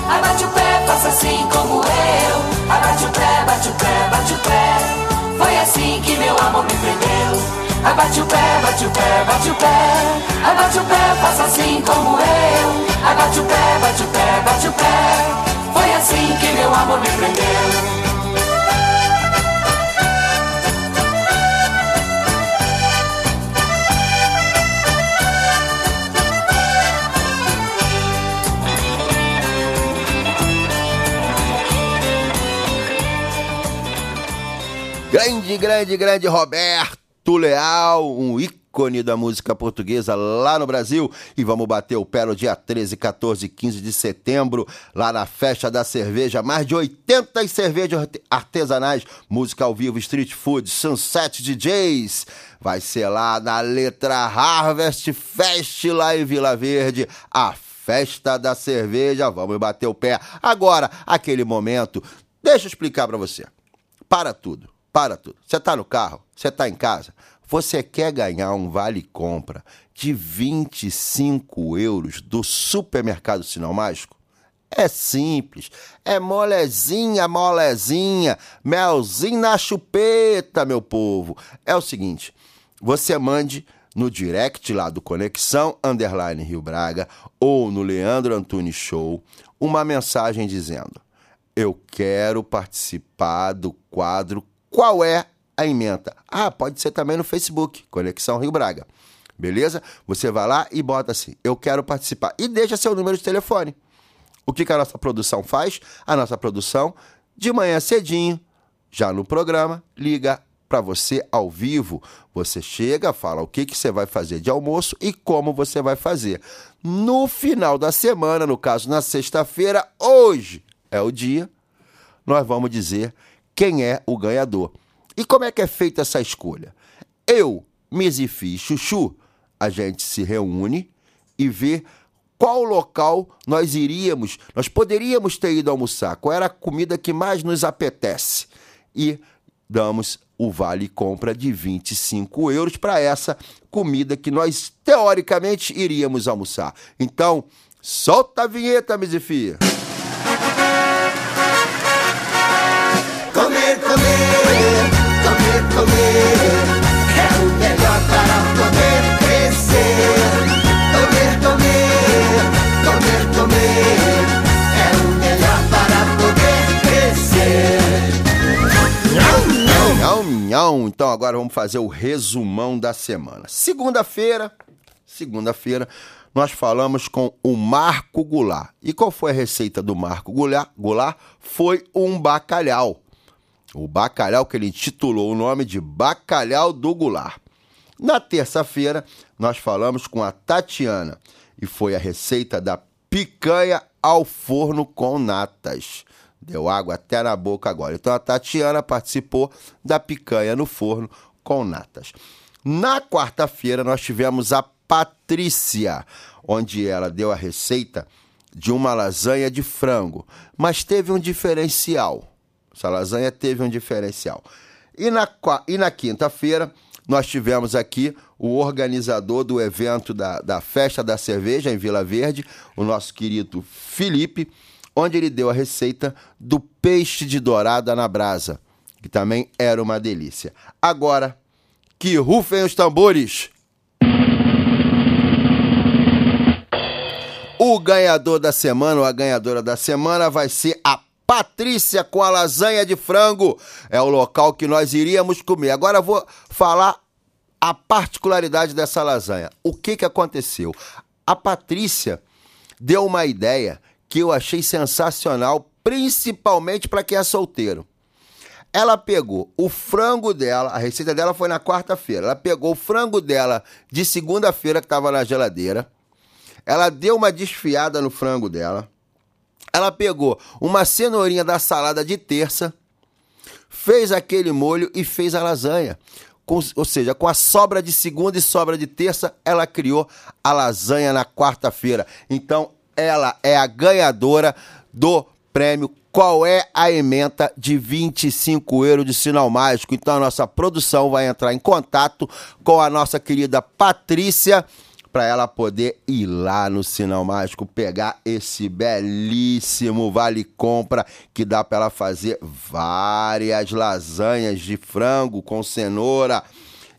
Ai 0.10 0.22
bate 0.22 0.44
o 0.44 0.48
pé, 0.50 0.84
faça 0.88 1.08
assim 1.10 1.48
como 1.52 1.76
eu. 1.76 2.36
Ai 2.70 2.82
bate 2.82 3.06
o 3.06 3.10
pé, 3.10 3.44
bate 3.46 3.70
o 3.70 3.74
pé, 3.74 4.08
bate 4.10 4.34
o 4.34 4.38
pé. 4.40 4.78
Foi 5.38 5.58
assim 5.60 6.02
que 6.04 6.18
meu 6.18 6.36
amor 6.40 6.64
me 6.64 6.74
prendeu. 6.74 7.66
Ai 7.84 7.94
bate 7.94 8.20
o 8.20 8.26
pé, 8.26 8.60
bate 8.64 8.86
o 8.86 8.90
pé, 8.90 9.24
bate 9.28 9.50
o 9.50 9.56
pé. 9.56 9.78
Ai 10.44 10.56
bate 10.56 10.80
o 10.80 10.84
pé, 10.86 11.16
faça 11.22 11.44
assim 11.44 11.84
como 11.86 12.18
eu. 12.20 12.86
Ai 13.06 13.16
bate 13.16 13.40
o 13.40 13.44
pé, 13.44 13.80
bate 13.82 14.04
o 14.04 14.08
pé, 14.08 14.42
bate 14.44 14.68
o 14.68 14.74
Grande, 35.58 35.58
grande, 35.58 35.98
grande 35.98 36.28
Roberto 36.28 37.38
Leal, 37.38 38.18
um 38.20 38.38
ícone 38.40 39.02
da 39.02 39.16
música 39.16 39.56
portuguesa 39.56 40.14
lá 40.14 40.60
no 40.60 40.68
Brasil. 40.68 41.10
E 41.38 41.44
vamos 41.46 41.66
bater 41.66 41.96
o 41.96 42.06
pé 42.06 42.26
no 42.26 42.36
dia 42.36 42.56
13, 42.56 42.98
14 42.98 43.46
e 43.46 43.50
15 43.50 43.80
de 43.80 43.94
setembro, 43.94 44.68
lá 44.94 45.14
na 45.14 45.26
Festa 45.26 45.72
da 45.72 45.84
Cerveja. 45.86 46.44
Mais 46.44 46.66
de 46.68 46.76
80 46.76 47.48
cervejas 47.48 48.02
arte- 48.02 48.22
artesanais, 48.30 49.04
música 49.30 49.64
ao 49.64 49.74
vivo, 49.74 49.98
street 49.98 50.34
food, 50.34 50.70
Sunset 50.70 51.42
DJs. 51.42 52.28
Vai 52.60 52.82
ser 52.82 53.08
lá 53.08 53.40
na 53.40 53.62
Letra 53.62 54.18
Harvest 54.26 55.14
Fest, 55.14 55.86
lá 55.86 56.18
em 56.18 56.26
Vila 56.26 56.56
Verde. 56.56 57.08
A 57.32 57.54
Festa 57.54 58.38
da 58.38 58.54
Cerveja. 58.56 59.30
Vamos 59.30 59.58
bater 59.58 59.88
o 59.88 59.94
pé. 59.94 60.20
Agora, 60.42 60.92
aquele 61.06 61.46
momento, 61.46 62.04
deixa 62.44 62.66
eu 62.66 62.70
explicar 62.70 63.08
pra 63.08 63.16
você. 63.18 63.46
Para 64.10 64.34
tudo, 64.34 64.70
para 64.96 65.18
tudo. 65.18 65.36
Você 65.46 65.60
tá 65.60 65.76
no 65.76 65.84
carro, 65.84 66.22
você 66.34 66.50
tá 66.50 66.70
em 66.70 66.74
casa, 66.74 67.14
você 67.46 67.84
quer 67.84 68.14
ganhar 68.14 68.54
um 68.54 68.70
vale-compra 68.70 69.62
de 69.94 70.14
25 70.14 71.78
euros 71.78 72.22
do 72.22 72.42
supermercado 72.42 73.44
Sinal 73.44 73.74
Mágico? 73.74 74.16
É 74.72 74.88
simples, 74.88 75.70
é 76.06 76.18
molezinha, 76.18 77.28
molezinha, 77.28 78.38
melzinho 78.64 79.38
na 79.38 79.58
chupeta, 79.58 80.64
meu 80.64 80.82
povo. 80.82 81.38
É 81.66 81.76
o 81.76 81.82
seguinte, 81.82 82.34
você 82.82 83.18
mande 83.18 83.66
no 83.94 84.10
direct 84.10 84.72
lá 84.74 84.90
do 84.90 85.02
Conexão 85.02 85.78
Underline 85.84 86.42
Rio 86.42 86.62
Braga 86.62 87.06
ou 87.38 87.70
no 87.70 87.84
Leandro 87.84 88.34
Antunes 88.34 88.76
Show 88.76 89.22
uma 89.60 89.84
mensagem 89.84 90.48
dizendo 90.48 91.02
eu 91.54 91.78
quero 91.88 92.42
participar 92.42 93.52
do 93.52 93.74
quadro 93.90 94.42
Qual 94.76 95.06
é 95.06 95.26
a 95.56 95.66
emenda? 95.66 96.14
Ah, 96.28 96.52
pode 96.52 96.82
ser 96.82 96.92
também 96.92 97.16
no 97.16 97.24
Facebook, 97.24 97.86
Conexão 97.90 98.38
Rio 98.40 98.52
Braga. 98.52 98.86
Beleza? 99.40 99.82
Você 100.06 100.30
vai 100.30 100.46
lá 100.46 100.68
e 100.70 100.84
bota 100.84 101.14
assim: 101.14 101.34
Eu 101.42 101.56
quero 101.56 101.82
participar. 101.82 102.36
E 102.38 102.46
deixa 102.46 102.76
seu 102.76 102.94
número 102.94 103.16
de 103.16 103.24
telefone. 103.24 103.74
O 104.46 104.52
que, 104.52 104.66
que 104.66 104.74
a 104.74 104.78
nossa 104.78 104.98
produção 104.98 105.42
faz? 105.42 105.80
A 106.06 106.14
nossa 106.18 106.38
produção, 106.38 106.94
de 107.38 107.54
manhã 107.54 107.80
cedinho, 107.80 108.38
já 108.92 109.14
no 109.14 109.24
programa, 109.24 109.82
liga 109.98 110.44
para 110.68 110.82
você 110.82 111.26
ao 111.32 111.50
vivo. 111.50 112.04
Você 112.34 112.62
chega, 112.62 113.14
fala 113.14 113.42
o 113.42 113.48
que, 113.48 113.66
que 113.66 113.78
você 113.78 113.94
vai 113.94 114.06
fazer 114.06 114.42
de 114.42 114.50
almoço 114.50 114.94
e 115.00 115.14
como 115.14 115.54
você 115.54 115.82
vai 115.82 115.96
fazer. 115.96 116.42
No 116.84 117.30
final 117.30 117.78
da 117.78 117.94
semana, 117.94 118.46
no 118.46 118.58
caso 118.58 118.90
na 118.90 119.02
sexta-feira, 119.02 119.88
hoje 119.98 120.62
é 120.92 121.00
o 121.00 121.12
dia, 121.12 121.50
nós 122.26 122.46
vamos 122.46 122.70
dizer 122.70 123.14
quem 123.56 123.84
é 123.84 124.04
o 124.06 124.18
ganhador. 124.18 124.72
E 125.16 125.24
como 125.24 125.46
é 125.46 125.52
que 125.52 125.62
é 125.62 125.68
feita 125.68 126.02
essa 126.02 126.20
escolha? 126.20 126.76
Eu, 127.26 127.64
Mizifi 127.90 128.56
e 128.56 128.58
Chuchu, 128.58 129.16
a 129.60 129.70
gente 129.70 130.04
se 130.04 130.24
reúne 130.24 130.92
e 131.38 131.48
vê 131.48 131.84
qual 132.38 132.64
local 132.64 133.30
nós 133.48 133.76
iríamos, 133.76 134.38
nós 134.54 134.68
poderíamos 134.68 135.38
ter 135.38 135.54
ido 135.54 135.72
almoçar, 135.72 136.18
qual 136.18 136.34
era 136.34 136.48
a 136.48 136.50
comida 136.50 136.98
que 136.98 137.14
mais 137.14 137.44
nos 137.44 137.64
apetece. 137.64 138.48
E 138.94 139.20
damos 139.70 140.20
o 140.38 140.52
vale 140.52 140.90
compra 140.90 141.34
de 141.34 141.52
25 141.52 142.52
euros 142.52 142.76
para 142.76 143.00
essa 143.00 143.38
comida 143.72 144.18
que 144.18 144.30
nós 144.30 144.72
teoricamente 144.84 145.74
iríamos 145.74 146.28
almoçar. 146.28 146.74
Então, 147.00 147.46
solta 147.82 148.44
a 148.44 148.48
vinheta, 148.48 148.98
Mizifi. 148.98 149.56
Nhão. 170.26 170.88
Então 170.88 171.10
agora 171.10 171.38
vamos 171.38 171.54
fazer 171.54 171.78
o 171.78 171.88
resumão 171.88 172.80
da 172.80 172.94
semana. 172.94 173.46
Segunda-feira, 173.48 174.52
segunda-feira, 175.06 175.88
nós 176.34 176.52
falamos 176.52 177.08
com 177.08 177.34
o 177.44 177.56
Marco 177.56 178.24
Goulart. 178.24 178.72
E 178.82 178.94
qual 178.94 179.12
foi 179.12 179.32
a 179.32 179.34
receita 179.34 179.82
do 179.82 179.96
Marco 179.96 180.32
Goulart? 180.32 180.70
Goulart 180.78 181.18
foi 181.40 181.84
um 181.94 182.20
bacalhau. 182.20 183.02
O 183.74 183.88
bacalhau 183.88 184.46
que 184.46 184.56
ele 184.56 184.68
intitulou 184.68 185.32
o 185.32 185.36
nome 185.36 185.66
de 185.66 185.82
Bacalhau 185.82 186.72
do 186.72 186.96
Goulart. 186.96 187.42
Na 188.00 188.20
terça-feira, 188.20 189.04
nós 189.38 189.58
falamos 189.58 190.08
com 190.08 190.24
a 190.24 190.32
Tatiana 190.32 191.20
e 191.62 191.66
foi 191.66 191.94
a 191.94 192.00
receita 192.00 192.62
da 192.62 192.80
picanha 193.10 193.82
ao 194.02 194.24
forno 194.24 194.86
com 194.86 195.20
natas. 195.20 196.05
Deu 196.46 196.70
água 196.70 196.96
até 196.96 197.24
na 197.24 197.36
boca 197.36 197.70
agora. 197.70 197.96
Então 197.96 198.14
a 198.14 198.20
Tatiana 198.20 198.84
participou 198.84 199.52
da 199.84 200.00
picanha 200.00 200.56
no 200.56 200.66
forno 200.66 201.10
com 201.44 201.64
natas. 201.64 202.14
Na 202.64 203.02
quarta-feira, 203.02 203.84
nós 203.84 204.02
tivemos 204.02 204.54
a 204.54 204.64
Patrícia, 204.88 206.06
onde 206.48 206.88
ela 206.88 207.10
deu 207.10 207.32
a 207.32 207.36
receita 207.36 208.08
de 208.56 208.72
uma 208.72 208.94
lasanha 208.94 209.50
de 209.50 209.64
frango, 209.64 210.26
mas 210.56 210.84
teve 210.84 211.12
um 211.12 211.20
diferencial. 211.20 212.32
Essa 212.74 212.90
lasanha 212.90 213.32
teve 213.32 213.64
um 213.64 213.70
diferencial. 213.70 214.44
E 214.98 215.10
na, 215.10 215.28
e 215.68 215.78
na 215.78 215.92
quinta-feira, 215.92 216.72
nós 217.08 217.28
tivemos 217.28 217.76
aqui 217.76 218.16
o 218.38 218.58
organizador 218.58 219.44
do 219.44 219.62
evento 219.62 220.14
da, 220.14 220.40
da 220.40 220.62
Festa 220.62 221.04
da 221.04 221.18
Cerveja 221.18 221.72
em 221.72 221.78
Vila 221.78 222.04
Verde, 222.04 222.46
o 222.76 222.84
nosso 222.84 223.14
querido 223.14 223.62
Felipe, 223.62 224.50
onde 224.96 225.18
ele 225.18 225.30
deu 225.30 225.50
a 225.50 225.54
receita 225.54 226.16
do 226.40 226.60
peixe 226.60 227.26
de 227.26 227.40
dourada 227.40 227.96
na 227.96 228.08
brasa, 228.08 228.60
que 229.02 229.10
também 229.10 229.50
era 229.60 229.82
uma 229.82 230.00
delícia. 230.00 230.54
Agora, 230.82 231.38
que 232.00 232.16
rufem 232.18 232.64
os 232.64 232.74
tambores! 232.74 233.50
O 237.58 237.80
ganhador 237.80 238.40
da 238.40 238.52
semana, 238.52 239.02
ou 239.02 239.06
a 239.06 239.12
ganhadora 239.12 239.62
da 239.62 239.76
semana, 239.76 240.30
vai 240.30 240.50
ser 240.50 240.80
a 240.84 241.00
Patrícia 241.26 242.04
com 242.04 242.22
a 242.22 242.30
lasanha 242.30 242.86
de 242.86 242.96
frango. 242.96 243.60
É 243.90 244.00
o 244.00 244.10
local 244.10 244.54
que 244.54 244.68
nós 244.68 244.94
iríamos 244.94 245.42
comer. 245.42 245.72
Agora 245.72 246.00
vou 246.00 246.24
falar 246.50 247.00
a 247.60 247.74
particularidade 247.74 248.76
dessa 248.76 249.02
lasanha. 249.02 249.50
O 249.64 249.74
que, 249.74 249.98
que 249.98 250.06
aconteceu? 250.06 250.72
A 251.26 251.36
Patrícia 251.36 252.22
deu 252.80 253.06
uma 253.06 253.26
ideia 253.26 253.82
que 254.10 254.20
eu 254.20 254.32
achei 254.32 254.62
sensacional, 254.64 255.70
principalmente 255.84 256.88
para 256.88 257.04
quem 257.04 257.18
é 257.18 257.24
solteiro. 257.24 257.86
Ela 258.74 258.98
pegou 258.98 259.54
o 259.56 259.70
frango 259.70 260.34
dela, 260.34 260.72
a 260.72 260.78
receita 260.78 261.16
dela 261.16 261.34
foi 261.34 261.48
na 261.48 261.60
quarta-feira. 261.60 262.26
Ela 262.28 262.36
pegou 262.36 262.74
o 262.74 262.76
frango 262.76 263.22
dela 263.22 263.64
de 263.90 264.04
segunda-feira 264.04 264.82
que 264.82 264.86
estava 264.86 265.12
na 265.12 265.24
geladeira. 265.24 265.90
Ela 266.66 266.90
deu 266.90 267.16
uma 267.16 267.32
desfiada 267.32 268.02
no 268.02 268.10
frango 268.10 268.50
dela. 268.50 268.90
Ela 269.72 269.92
pegou 269.92 270.40
uma 270.60 270.84
cenourinha 270.84 271.44
da 271.44 271.58
salada 271.58 272.04
de 272.04 272.18
terça, 272.18 272.74
fez 273.70 274.12
aquele 274.12 274.52
molho 274.52 274.92
e 274.94 275.04
fez 275.04 275.36
a 275.36 275.44
lasanha. 275.44 275.98
Com- 276.46 276.60
ou 276.76 276.86
seja, 276.86 277.16
com 277.16 277.28
a 277.28 277.34
sobra 277.34 277.82
de 277.82 277.92
segunda 277.92 278.38
e 278.38 278.42
sobra 278.42 278.78
de 278.78 278.88
terça, 278.88 279.34
ela 279.44 279.66
criou 279.66 280.08
a 280.44 280.52
lasanha 280.52 281.12
na 281.14 281.24
quarta-feira. 281.26 282.06
Então, 282.30 282.72
ela 282.96 283.38
é 283.44 283.56
a 283.58 283.68
ganhadora 283.68 284.56
do 284.94 285.26
prêmio 285.52 285.92
Qual 286.12 286.46
é 286.46 286.66
a 286.74 286.90
ementa 286.90 287.52
de 287.58 287.78
25 287.78 288.86
euros 288.86 289.06
de 289.06 289.14
sinal 289.14 289.50
mágico. 289.50 289.94
Então, 289.94 290.16
a 290.16 290.20
nossa 290.20 290.48
produção 290.48 291.10
vai 291.10 291.28
entrar 291.28 291.54
em 291.54 291.60
contato 291.60 292.30
com 292.64 292.80
a 292.80 292.90
nossa 292.90 293.20
querida 293.20 293.62
Patrícia 293.62 294.66
para 295.16 295.24
ela 295.24 295.48
poder 295.48 295.98
ir 296.06 296.26
lá 296.26 296.70
no 296.70 296.84
Sinal 296.84 297.24
Mágico 297.24 297.66
pegar 297.66 298.20
esse 298.26 298.68
belíssimo 298.68 300.12
vale 300.12 300.44
compra 300.44 301.06
que 301.34 301.46
dá 301.46 301.64
para 301.64 301.78
ela 301.78 301.90
fazer 301.90 302.38
várias 302.42 303.72
lasanhas 303.72 304.60
de 304.60 304.76
frango 304.76 305.42
com 305.42 305.64
cenoura. 305.64 306.44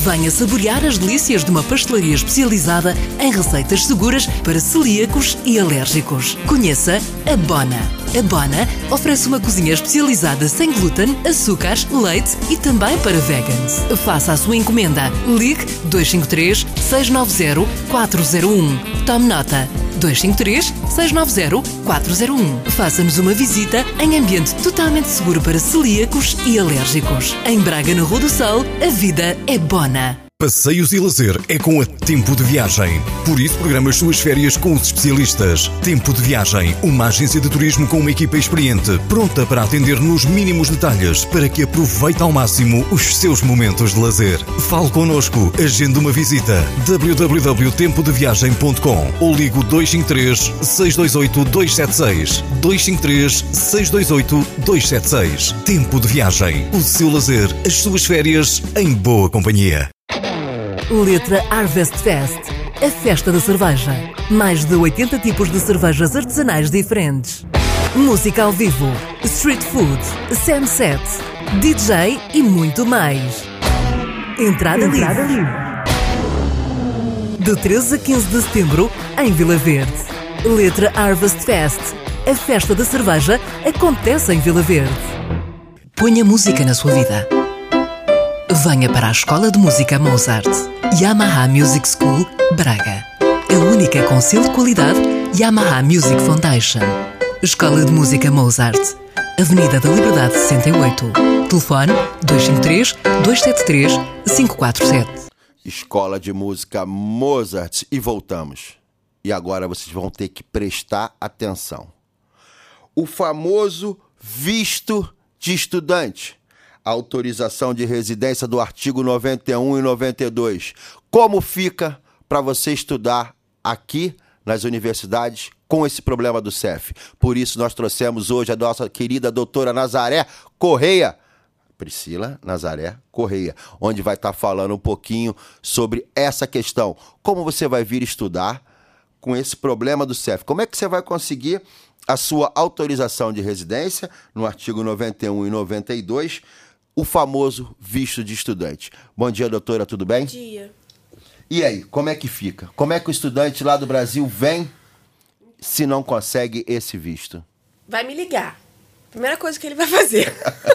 Venha 0.00 0.30
saborear 0.30 0.84
as 0.84 0.98
delícias 0.98 1.44
de 1.44 1.50
uma 1.50 1.62
pastelaria 1.62 2.14
especializada 2.14 2.96
em 3.20 3.30
receitas 3.30 3.86
seguras 3.86 4.26
para 4.42 4.58
celíacos 4.58 5.38
e 5.44 5.58
alérgicos. 5.58 6.36
Conheça 6.46 7.00
a 7.24 7.36
Bona. 7.36 7.78
A 8.18 8.22
Bona 8.22 8.68
oferece 8.90 9.28
uma 9.28 9.38
cozinha 9.38 9.72
especializada 9.72 10.48
sem 10.48 10.72
glúten, 10.72 11.16
açúcares, 11.24 11.86
leite 11.90 12.36
e 12.50 12.56
também 12.56 12.98
para 12.98 13.18
vegans. 13.18 13.84
Faça 14.04 14.32
a 14.32 14.36
sua 14.36 14.56
encomenda. 14.56 15.10
Ligue 15.26 15.64
253 15.84 16.66
690 16.76 17.66
401. 17.88 19.04
Tome 19.06 19.26
nota. 19.26 19.68
253 20.00 20.74
690 20.90 21.62
401. 21.84 22.70
Faça-nos 22.70 23.18
uma 23.18 23.32
visita 23.32 23.84
em 24.00 24.18
ambiente 24.18 24.52
totalmente 24.56 25.08
seguro 25.08 25.40
para 25.40 25.58
celíacos 25.60 26.36
e 26.44 26.58
alérgicos. 26.58 27.36
Em 27.46 27.60
Braga, 27.60 27.94
na 27.94 28.02
Rua 28.02 28.20
do 28.20 28.28
Sol, 28.28 28.64
a 28.84 28.90
vida 28.90 29.38
é 29.46 29.58
bona. 29.58 29.81
Bona. 29.82 30.21
Passeios 30.42 30.92
e 30.92 30.98
lazer 30.98 31.40
é 31.48 31.56
com 31.56 31.80
a 31.80 31.86
Tempo 31.86 32.34
de 32.34 32.42
Viagem. 32.42 33.00
Por 33.24 33.38
isso, 33.38 33.56
programa 33.58 33.90
as 33.90 33.96
suas 33.96 34.18
férias 34.18 34.56
com 34.56 34.72
os 34.72 34.86
especialistas. 34.86 35.70
Tempo 35.84 36.12
de 36.12 36.20
Viagem, 36.20 36.74
uma 36.82 37.06
agência 37.06 37.40
de 37.40 37.48
turismo 37.48 37.86
com 37.86 38.00
uma 38.00 38.10
equipa 38.10 38.36
experiente, 38.36 38.98
pronta 39.08 39.46
para 39.46 39.62
atender 39.62 40.00
nos 40.00 40.24
mínimos 40.24 40.68
detalhes 40.68 41.24
para 41.24 41.48
que 41.48 41.62
aproveite 41.62 42.24
ao 42.24 42.32
máximo 42.32 42.84
os 42.90 43.18
seus 43.18 43.40
momentos 43.40 43.94
de 43.94 44.00
lazer. 44.00 44.44
Fale 44.68 44.90
connosco, 44.90 45.52
agende 45.62 46.00
uma 46.00 46.10
visita. 46.10 46.60
www.tempodeviagem.com 46.88 49.12
ou 49.20 49.36
ligo 49.36 49.62
253 49.62 50.52
628 50.60 51.44
276 51.52 52.42
253 52.60 53.44
628 53.52 54.44
276. 54.64 55.52
Tempo 55.64 56.00
de 56.00 56.08
Viagem, 56.08 56.68
o 56.72 56.80
seu 56.80 57.12
lazer, 57.12 57.48
as 57.64 57.74
suas 57.74 58.04
férias 58.04 58.60
em 58.74 58.92
boa 58.92 59.30
companhia. 59.30 59.88
Letra 60.92 61.42
Harvest 61.48 61.96
Fest, 61.96 62.38
a 62.76 62.90
festa 62.90 63.32
da 63.32 63.40
cerveja. 63.40 63.92
Mais 64.30 64.62
de 64.62 64.74
80 64.74 65.18
tipos 65.20 65.50
de 65.50 65.58
cervejas 65.58 66.14
artesanais 66.14 66.70
diferentes. 66.70 67.46
Música 67.96 68.42
ao 68.42 68.52
vivo, 68.52 68.86
street 69.24 69.62
food, 69.62 69.98
sunset, 70.36 71.00
DJ 71.62 72.20
e 72.34 72.42
muito 72.42 72.84
mais. 72.84 73.42
Entrada, 74.38 74.84
Entrada 74.84 75.22
livre. 75.22 75.46
De 77.38 77.56
13 77.56 77.94
a 77.94 77.98
15 77.98 78.26
de 78.26 78.42
setembro, 78.42 78.90
em 79.18 79.32
Vila 79.32 79.56
Verde. 79.56 79.92
Letra 80.44 80.92
Harvest 80.94 81.40
Fest, 81.40 81.80
a 82.30 82.34
festa 82.34 82.74
da 82.74 82.84
cerveja 82.84 83.40
acontece 83.66 84.34
em 84.34 84.40
Vila 84.40 84.60
Verde. 84.60 84.92
Ponha 85.96 86.22
música 86.22 86.62
na 86.66 86.74
sua 86.74 86.92
vida. 86.92 87.41
Venha 88.54 88.92
para 88.92 89.08
a 89.08 89.12
Escola 89.12 89.50
de 89.50 89.58
Música 89.58 89.98
Mozart, 89.98 90.46
Yamaha 91.00 91.48
Music 91.48 91.88
School, 91.88 92.26
Braga. 92.54 93.02
A 93.50 93.58
única 93.72 94.06
com 94.06 94.20
selo 94.20 94.44
de 94.44 94.50
qualidade 94.50 95.00
Yamaha 95.34 95.82
Music 95.82 96.20
Foundation. 96.20 96.80
Escola 97.42 97.82
de 97.82 97.90
Música 97.90 98.30
Mozart, 98.30 98.78
Avenida 99.40 99.80
da 99.80 99.88
Liberdade 99.88 100.34
68. 100.34 101.12
Telefone 101.48 101.92
253 102.26 102.92
273 103.24 103.92
547. 104.36 105.30
Escola 105.64 106.20
de 106.20 106.34
Música 106.34 106.84
Mozart 106.84 107.84
e 107.90 107.98
voltamos. 107.98 108.76
E 109.24 109.32
agora 109.32 109.66
vocês 109.66 109.90
vão 109.90 110.10
ter 110.10 110.28
que 110.28 110.42
prestar 110.42 111.16
atenção. 111.18 111.90
O 112.94 113.06
famoso 113.06 113.98
visto 114.20 115.08
de 115.38 115.54
estudante. 115.54 116.41
Autorização 116.84 117.72
de 117.72 117.84
residência 117.84 118.46
do 118.48 118.60
artigo 118.60 119.02
91 119.02 119.78
e 119.78 119.82
92. 119.82 120.74
Como 121.10 121.40
fica 121.40 122.00
para 122.28 122.40
você 122.40 122.72
estudar 122.72 123.34
aqui 123.62 124.16
nas 124.44 124.64
universidades 124.64 125.50
com 125.68 125.86
esse 125.86 126.02
problema 126.02 126.40
do 126.40 126.50
CEF? 126.50 126.92
Por 127.18 127.36
isso 127.36 127.58
nós 127.58 127.74
trouxemos 127.74 128.30
hoje 128.30 128.52
a 128.52 128.56
nossa 128.56 128.88
querida 128.88 129.30
doutora 129.30 129.72
Nazaré 129.72 130.26
Correia, 130.58 131.16
Priscila 131.78 132.38
Nazaré 132.44 132.96
Correia, 133.10 133.54
onde 133.80 134.02
vai 134.02 134.14
estar 134.14 134.32
falando 134.32 134.74
um 134.74 134.78
pouquinho 134.78 135.36
sobre 135.60 136.06
essa 136.16 136.46
questão. 136.46 136.96
Como 137.22 137.44
você 137.44 137.68
vai 137.68 137.84
vir 137.84 138.02
estudar 138.02 138.62
com 139.20 139.36
esse 139.36 139.56
problema 139.56 140.04
do 140.04 140.14
CEF? 140.14 140.44
Como 140.44 140.60
é 140.60 140.66
que 140.66 140.76
você 140.76 140.88
vai 140.88 141.02
conseguir 141.02 141.62
a 142.06 142.16
sua 142.16 142.50
autorização 142.54 143.32
de 143.32 143.40
residência 143.40 144.10
no 144.34 144.44
artigo 144.44 144.82
91 144.82 145.46
e 145.46 145.50
92, 145.50 146.42
o 146.94 147.04
famoso 147.04 147.74
visto 147.80 148.22
de 148.22 148.34
estudante? 148.34 148.90
Bom 149.16 149.30
dia, 149.30 149.48
doutora, 149.48 149.86
tudo 149.86 150.04
bem? 150.04 150.20
Bom 150.20 150.26
dia. 150.26 150.72
E 151.50 151.64
aí, 151.64 151.84
como 151.84 152.08
é 152.08 152.14
que 152.14 152.28
fica? 152.28 152.70
Como 152.74 152.92
é 152.92 153.00
que 153.00 153.08
o 153.08 153.10
estudante 153.10 153.62
lá 153.62 153.76
do 153.76 153.86
Brasil 153.86 154.26
vem 154.26 154.70
se 155.60 155.86
não 155.86 156.02
consegue 156.02 156.64
esse 156.66 156.96
visto? 156.96 157.44
Vai 157.86 158.04
me 158.04 158.14
ligar. 158.14 158.58
Primeira 159.10 159.36
coisa 159.36 159.58
que 159.60 159.66
ele 159.66 159.74
vai 159.74 159.86
fazer. 159.86 160.32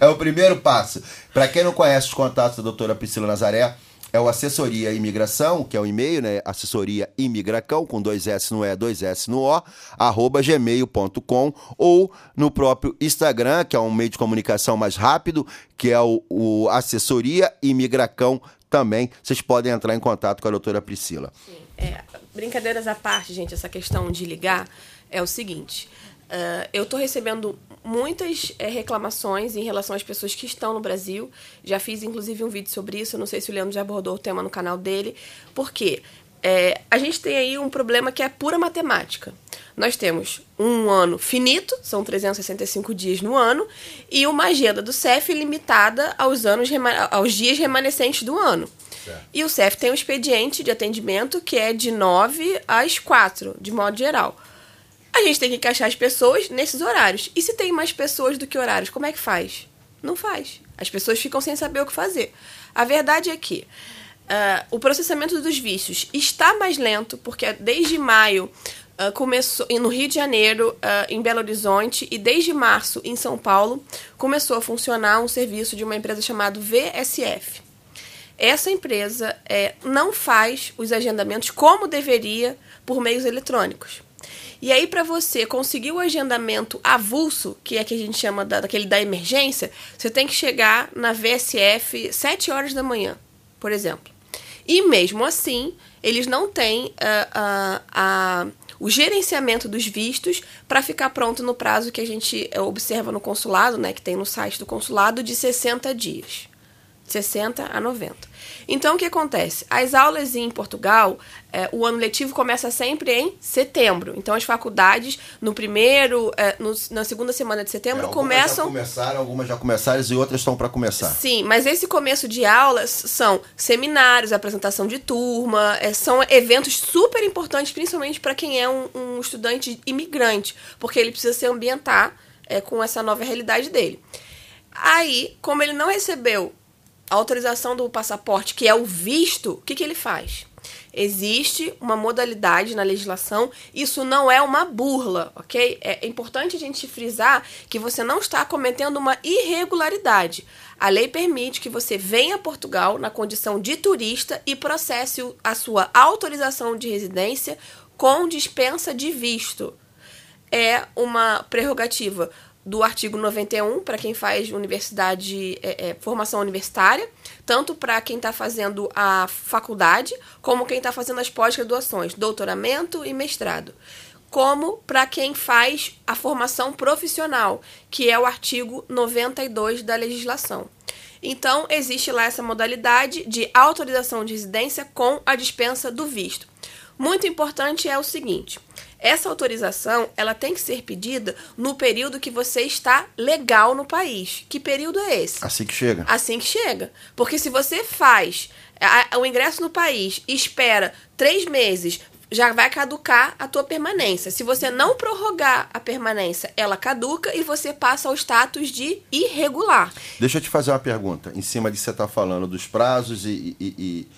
É 0.00 0.06
o 0.08 0.16
primeiro 0.16 0.56
passo. 0.56 1.02
Para 1.32 1.46
quem 1.46 1.62
não 1.62 1.72
conhece 1.72 2.08
os 2.08 2.14
contatos 2.14 2.56
da 2.56 2.62
doutora 2.62 2.94
Priscila 2.94 3.26
Nazaré, 3.26 3.76
é 4.14 4.20
o 4.20 4.28
Assessoria 4.28 4.92
Imigração, 4.92 5.64
que 5.64 5.76
é 5.76 5.80
o 5.80 5.84
e-mail, 5.84 6.22
né? 6.22 6.40
Assessoria 6.44 7.10
Imigracão, 7.18 7.84
com 7.84 8.00
dois 8.00 8.28
S 8.28 8.54
no 8.54 8.64
E, 8.64 8.76
dois 8.76 9.02
S 9.02 9.28
no 9.28 9.40
O, 9.40 9.60
arroba 9.98 10.40
gmail.com, 10.40 11.52
ou 11.76 12.12
no 12.36 12.48
próprio 12.48 12.96
Instagram, 13.00 13.64
que 13.64 13.74
é 13.74 13.80
um 13.80 13.92
meio 13.92 14.08
de 14.08 14.16
comunicação 14.16 14.76
mais 14.76 14.94
rápido, 14.94 15.44
que 15.76 15.90
é 15.90 16.00
o, 16.00 16.22
o 16.30 16.68
Assessoria 16.68 17.52
Imigracão 17.60 18.40
também. 18.70 19.10
Vocês 19.20 19.40
podem 19.40 19.72
entrar 19.72 19.96
em 19.96 19.98
contato 20.00 20.40
com 20.40 20.46
a 20.46 20.52
doutora 20.52 20.80
Priscila. 20.80 21.32
É, 21.76 22.00
brincadeiras 22.32 22.86
à 22.86 22.94
parte, 22.94 23.34
gente, 23.34 23.52
essa 23.52 23.68
questão 23.68 24.12
de 24.12 24.24
ligar 24.26 24.68
é 25.10 25.20
o 25.20 25.26
seguinte. 25.26 25.88
Ah, 26.30 26.68
eu 26.72 26.84
estou 26.84 26.98
recebendo 26.98 27.58
muitas 27.82 28.52
eh, 28.58 28.68
reclamações 28.68 29.56
em 29.56 29.62
relação 29.62 29.94
às 29.94 30.02
pessoas 30.02 30.34
que 30.34 30.46
estão 30.46 30.72
no 30.72 30.80
Brasil. 30.80 31.30
Já 31.62 31.78
fiz, 31.78 32.02
inclusive, 32.02 32.42
um 32.42 32.48
vídeo 32.48 32.70
sobre 32.70 33.00
isso. 33.00 33.16
Eu 33.16 33.20
não 33.20 33.26
sei 33.26 33.40
se 33.40 33.50
o 33.50 33.54
Leandro 33.54 33.72
já 33.72 33.82
abordou 33.82 34.14
o 34.14 34.18
tema 34.18 34.42
no 34.42 34.50
canal 34.50 34.76
dele. 34.76 35.14
Por 35.54 35.72
quê? 35.72 36.02
É, 36.42 36.82
a 36.90 36.98
gente 36.98 37.20
tem 37.20 37.36
aí 37.36 37.58
um 37.58 37.70
problema 37.70 38.12
que 38.12 38.22
é 38.22 38.28
pura 38.28 38.58
matemática. 38.58 39.32
Nós 39.76 39.96
temos 39.96 40.42
um 40.58 40.90
ano 40.90 41.18
finito, 41.18 41.74
são 41.82 42.04
365 42.04 42.94
dias 42.94 43.22
no 43.22 43.34
ano, 43.34 43.66
e 44.10 44.26
uma 44.26 44.44
agenda 44.44 44.82
do 44.82 44.92
CEF 44.92 45.32
limitada 45.32 46.14
aos, 46.18 46.44
anos, 46.44 46.68
aos 47.10 47.32
dias 47.32 47.58
remanescentes 47.58 48.22
do 48.22 48.38
ano. 48.38 48.68
E 49.32 49.42
o 49.42 49.48
CEF 49.48 49.76
tem 49.76 49.90
um 49.90 49.94
expediente 49.94 50.62
de 50.62 50.70
atendimento 50.70 51.40
que 51.40 51.56
é 51.56 51.72
de 51.72 51.90
9 51.90 52.60
às 52.68 52.98
4, 52.98 53.56
de 53.60 53.72
modo 53.72 53.96
geral. 53.96 54.36
A 55.14 55.22
gente 55.22 55.38
tem 55.38 55.48
que 55.48 55.56
encaixar 55.56 55.86
as 55.86 55.94
pessoas 55.94 56.50
nesses 56.50 56.80
horários. 56.80 57.30
E 57.36 57.40
se 57.40 57.54
tem 57.54 57.70
mais 57.70 57.92
pessoas 57.92 58.36
do 58.36 58.48
que 58.48 58.58
horários, 58.58 58.90
como 58.90 59.06
é 59.06 59.12
que 59.12 59.18
faz? 59.18 59.68
Não 60.02 60.16
faz. 60.16 60.60
As 60.76 60.90
pessoas 60.90 61.20
ficam 61.20 61.40
sem 61.40 61.54
saber 61.54 61.80
o 61.80 61.86
que 61.86 61.92
fazer. 61.92 62.34
A 62.74 62.84
verdade 62.84 63.30
é 63.30 63.36
que 63.36 63.64
ah, 64.28 64.66
o 64.72 64.80
processamento 64.80 65.40
dos 65.40 65.56
vícios 65.56 66.08
está 66.12 66.58
mais 66.58 66.76
lento, 66.76 67.16
porque 67.16 67.52
desde 67.52 67.96
maio 67.96 68.50
ah, 68.98 69.12
começou 69.12 69.66
no 69.70 69.88
Rio 69.88 70.08
de 70.08 70.16
Janeiro, 70.16 70.76
ah, 70.82 71.06
em 71.08 71.22
Belo 71.22 71.38
Horizonte 71.38 72.08
e 72.10 72.18
desde 72.18 72.52
março 72.52 73.00
em 73.04 73.14
São 73.14 73.38
Paulo 73.38 73.84
começou 74.18 74.56
a 74.56 74.60
funcionar 74.60 75.20
um 75.20 75.28
serviço 75.28 75.76
de 75.76 75.84
uma 75.84 75.94
empresa 75.94 76.22
chamada 76.22 76.58
VSF. 76.58 77.62
Essa 78.36 78.68
empresa 78.68 79.36
eh, 79.48 79.76
não 79.84 80.12
faz 80.12 80.72
os 80.76 80.90
agendamentos 80.90 81.50
como 81.50 81.86
deveria 81.86 82.58
por 82.84 83.00
meios 83.00 83.24
eletrônicos. 83.24 84.02
E 84.64 84.72
aí, 84.72 84.86
para 84.86 85.02
você 85.02 85.44
conseguir 85.44 85.92
o 85.92 85.98
agendamento 85.98 86.80
avulso, 86.82 87.54
que 87.62 87.76
é 87.76 87.84
que 87.84 87.92
a 87.92 87.98
gente 87.98 88.16
chama 88.16 88.46
da, 88.46 88.60
daquele 88.62 88.86
da 88.86 88.98
emergência, 88.98 89.70
você 89.98 90.08
tem 90.08 90.26
que 90.26 90.32
chegar 90.32 90.88
na 90.96 91.12
VSF 91.12 92.10
7 92.10 92.50
horas 92.50 92.72
da 92.72 92.82
manhã. 92.82 93.18
por 93.60 93.70
exemplo. 93.72 94.10
E 94.66 94.80
mesmo 94.88 95.22
assim, 95.22 95.74
eles 96.02 96.26
não 96.26 96.48
têm 96.48 96.94
ah, 96.98 97.28
ah, 97.34 97.80
a- 97.92 98.46
o 98.80 98.88
gerenciamento 98.88 99.68
dos 99.68 99.86
vistos 99.86 100.40
para 100.66 100.80
ficar 100.82 101.10
pronto 101.10 101.42
no 101.42 101.54
prazo 101.54 101.92
que 101.92 102.00
a 102.00 102.06
gente 102.06 102.48
eh, 102.50 102.60
observa 102.60 103.12
no 103.12 103.20
consulado, 103.20 103.76
né, 103.76 103.92
que 103.92 104.00
tem 104.00 104.16
no 104.16 104.24
site 104.26 104.58
do 104.58 104.64
consulado, 104.66 105.22
de 105.22 105.36
60 105.36 105.94
dias. 105.94 106.48
60 107.06 107.68
a 107.70 107.80
90. 107.80 108.16
Então, 108.66 108.94
o 108.94 108.98
que 108.98 109.04
acontece? 109.04 109.66
As 109.68 109.92
aulas 109.92 110.34
em 110.34 110.50
Portugal, 110.50 111.18
eh, 111.54 111.68
o 111.72 111.86
ano 111.86 111.98
letivo 111.98 112.34
começa 112.34 112.70
sempre 112.70 113.12
em 113.12 113.36
setembro. 113.40 114.12
Então, 114.16 114.34
as 114.34 114.42
faculdades, 114.44 115.18
no 115.40 115.54
primeiro, 115.54 116.32
eh, 116.36 116.56
no- 116.58 116.74
na 116.90 117.04
segunda 117.04 117.32
semana 117.32 117.62
de 117.62 117.70
setembro, 117.70 118.02
É, 118.02 118.06
Algumas 118.06 118.26
já 118.26 118.34
começam 118.40 118.66
começaram, 118.66 119.20
algumas 119.20 119.46
já 119.48 119.56
começaram 119.56 120.02
e 120.02 120.14
outras 120.16 120.40
estão 120.40 120.56
para 120.56 120.68
começar. 120.68 121.10
Sim, 121.10 121.44
mas 121.44 121.64
esse 121.66 121.86
começo 121.86 122.26
de 122.26 122.44
aulas 122.44 122.90
são 122.90 123.40
seminários, 123.56 124.32
apresentação 124.32 124.86
de 124.86 124.98
turma, 124.98 125.78
é, 125.80 125.92
são 125.94 126.20
eventos 126.28 126.76
super 126.78 127.22
importantes, 127.22 127.72
principalmente 127.72 128.18
para 128.20 128.34
quem 128.34 128.60
é 128.60 128.68
um, 128.68 128.88
um 128.94 129.20
estudante 129.20 129.80
imigrante, 129.86 130.54
porque 130.80 130.98
ele 130.98 131.12
precisa 131.12 131.32
se 131.32 131.46
ambientar 131.46 132.16
é, 132.46 132.60
com 132.60 132.82
essa 132.82 133.02
nova 133.02 133.22
realidade 133.24 133.70
dele. 133.70 134.02
Aí, 134.72 135.36
como 135.40 135.62
ele 135.62 135.72
não 135.72 135.86
recebeu 135.88 136.52
a 137.10 137.14
autorização 137.14 137.76
do 137.76 137.88
passaporte, 137.88 138.54
que 138.54 138.66
é 138.66 138.74
o 138.74 138.84
visto, 138.84 139.52
o 139.52 139.62
que, 139.62 139.74
que 139.74 139.84
ele 139.84 139.94
faz? 139.94 140.46
Existe 140.92 141.74
uma 141.80 141.96
modalidade 141.96 142.74
na 142.74 142.82
legislação, 142.82 143.50
isso 143.74 144.04
não 144.04 144.30
é 144.30 144.40
uma 144.40 144.64
burla, 144.64 145.32
ok? 145.34 145.78
É 145.80 146.06
importante 146.06 146.56
a 146.56 146.58
gente 146.58 146.86
frisar 146.86 147.44
que 147.68 147.78
você 147.78 148.04
não 148.04 148.18
está 148.18 148.44
cometendo 148.44 148.96
uma 148.96 149.18
irregularidade. 149.22 150.46
A 150.78 150.88
lei 150.88 151.08
permite 151.08 151.60
que 151.60 151.68
você 151.68 151.96
venha 151.96 152.36
a 152.36 152.38
Portugal 152.38 152.98
na 152.98 153.10
condição 153.10 153.60
de 153.60 153.76
turista 153.76 154.42
e 154.44 154.56
processe 154.56 155.22
a 155.42 155.54
sua 155.54 155.88
autorização 155.94 156.76
de 156.76 156.88
residência 156.88 157.56
com 157.96 158.28
dispensa 158.28 158.92
de 158.92 159.10
visto 159.10 159.74
é 160.54 160.86
uma 160.94 161.44
prerrogativa 161.50 162.30
do 162.64 162.84
artigo 162.84 163.18
91 163.18 163.80
para 163.80 163.98
quem 163.98 164.14
faz 164.14 164.52
universidade, 164.52 165.58
é, 165.60 165.90
é, 165.90 165.96
formação 166.00 166.40
universitária, 166.40 167.08
tanto 167.46 167.74
para 167.74 168.00
quem 168.00 168.16
está 168.16 168.32
fazendo 168.32 168.90
a 168.94 169.26
faculdade, 169.28 170.14
como 170.40 170.66
quem 170.66 170.78
está 170.78 170.92
fazendo 170.92 171.20
as 171.20 171.30
pós-graduações, 171.30 172.14
doutoramento 172.14 173.04
e 173.04 173.12
mestrado, 173.12 173.74
como 174.30 174.78
para 174.86 175.06
quem 175.06 175.34
faz 175.34 175.98
a 176.06 176.14
formação 176.14 176.72
profissional, 176.72 177.62
que 177.90 178.10
é 178.10 178.18
o 178.18 178.26
artigo 178.26 178.84
92 178.88 179.82
da 179.82 179.96
legislação. 179.96 180.68
Então, 181.22 181.66
existe 181.70 182.12
lá 182.12 182.24
essa 182.24 182.42
modalidade 182.42 183.24
de 183.26 183.48
autorização 183.54 184.24
de 184.24 184.34
residência 184.34 184.84
com 184.92 185.22
a 185.24 185.34
dispensa 185.34 185.90
do 185.90 186.06
visto. 186.06 186.46
Muito 186.98 187.26
importante 187.26 187.88
é 187.88 187.98
o 187.98 188.02
seguinte: 188.02 188.60
essa 189.04 189.28
autorização 189.28 190.08
ela 190.16 190.32
tem 190.34 190.54
que 190.54 190.60
ser 190.60 190.82
pedida 190.82 191.36
no 191.56 191.74
período 191.74 192.18
que 192.18 192.30
você 192.30 192.62
está 192.62 193.06
legal 193.16 193.74
no 193.74 193.84
país. 193.84 194.44
Que 194.48 194.58
período 194.58 194.98
é 194.98 195.20
esse? 195.22 195.44
Assim 195.44 195.64
que 195.66 195.74
chega. 195.74 196.04
Assim 196.08 196.38
que 196.38 196.46
chega. 196.46 196.90
Porque 197.14 197.38
se 197.38 197.50
você 197.50 197.84
faz 197.84 198.48
o 199.18 199.24
ingresso 199.26 199.60
no 199.60 199.68
país 199.70 200.22
e 200.26 200.34
espera 200.34 200.92
três 201.16 201.44
meses, 201.44 202.00
já 202.32 202.52
vai 202.52 202.68
caducar 202.70 203.34
a 203.38 203.46
tua 203.46 203.62
permanência. 203.62 204.30
Se 204.30 204.42
você 204.42 204.70
não 204.70 204.96
prorrogar 204.96 205.68
a 205.72 205.78
permanência, 205.78 206.52
ela 206.56 206.76
caduca 206.76 207.36
e 207.36 207.42
você 207.42 207.72
passa 207.72 208.08
ao 208.08 208.14
status 208.16 208.70
de 208.70 209.02
irregular. 209.12 209.92
Deixa 210.18 210.38
eu 210.38 210.42
te 210.42 210.48
fazer 210.48 210.70
uma 210.72 210.78
pergunta. 210.78 211.30
Em 211.36 211.42
cima 211.42 211.70
de 211.70 211.78
você 211.78 211.90
estar 211.90 212.08
falando 212.08 212.46
dos 212.46 212.66
prazos 212.66 213.24
e, 213.26 213.54
e- 213.60 213.74
e- 213.78 214.08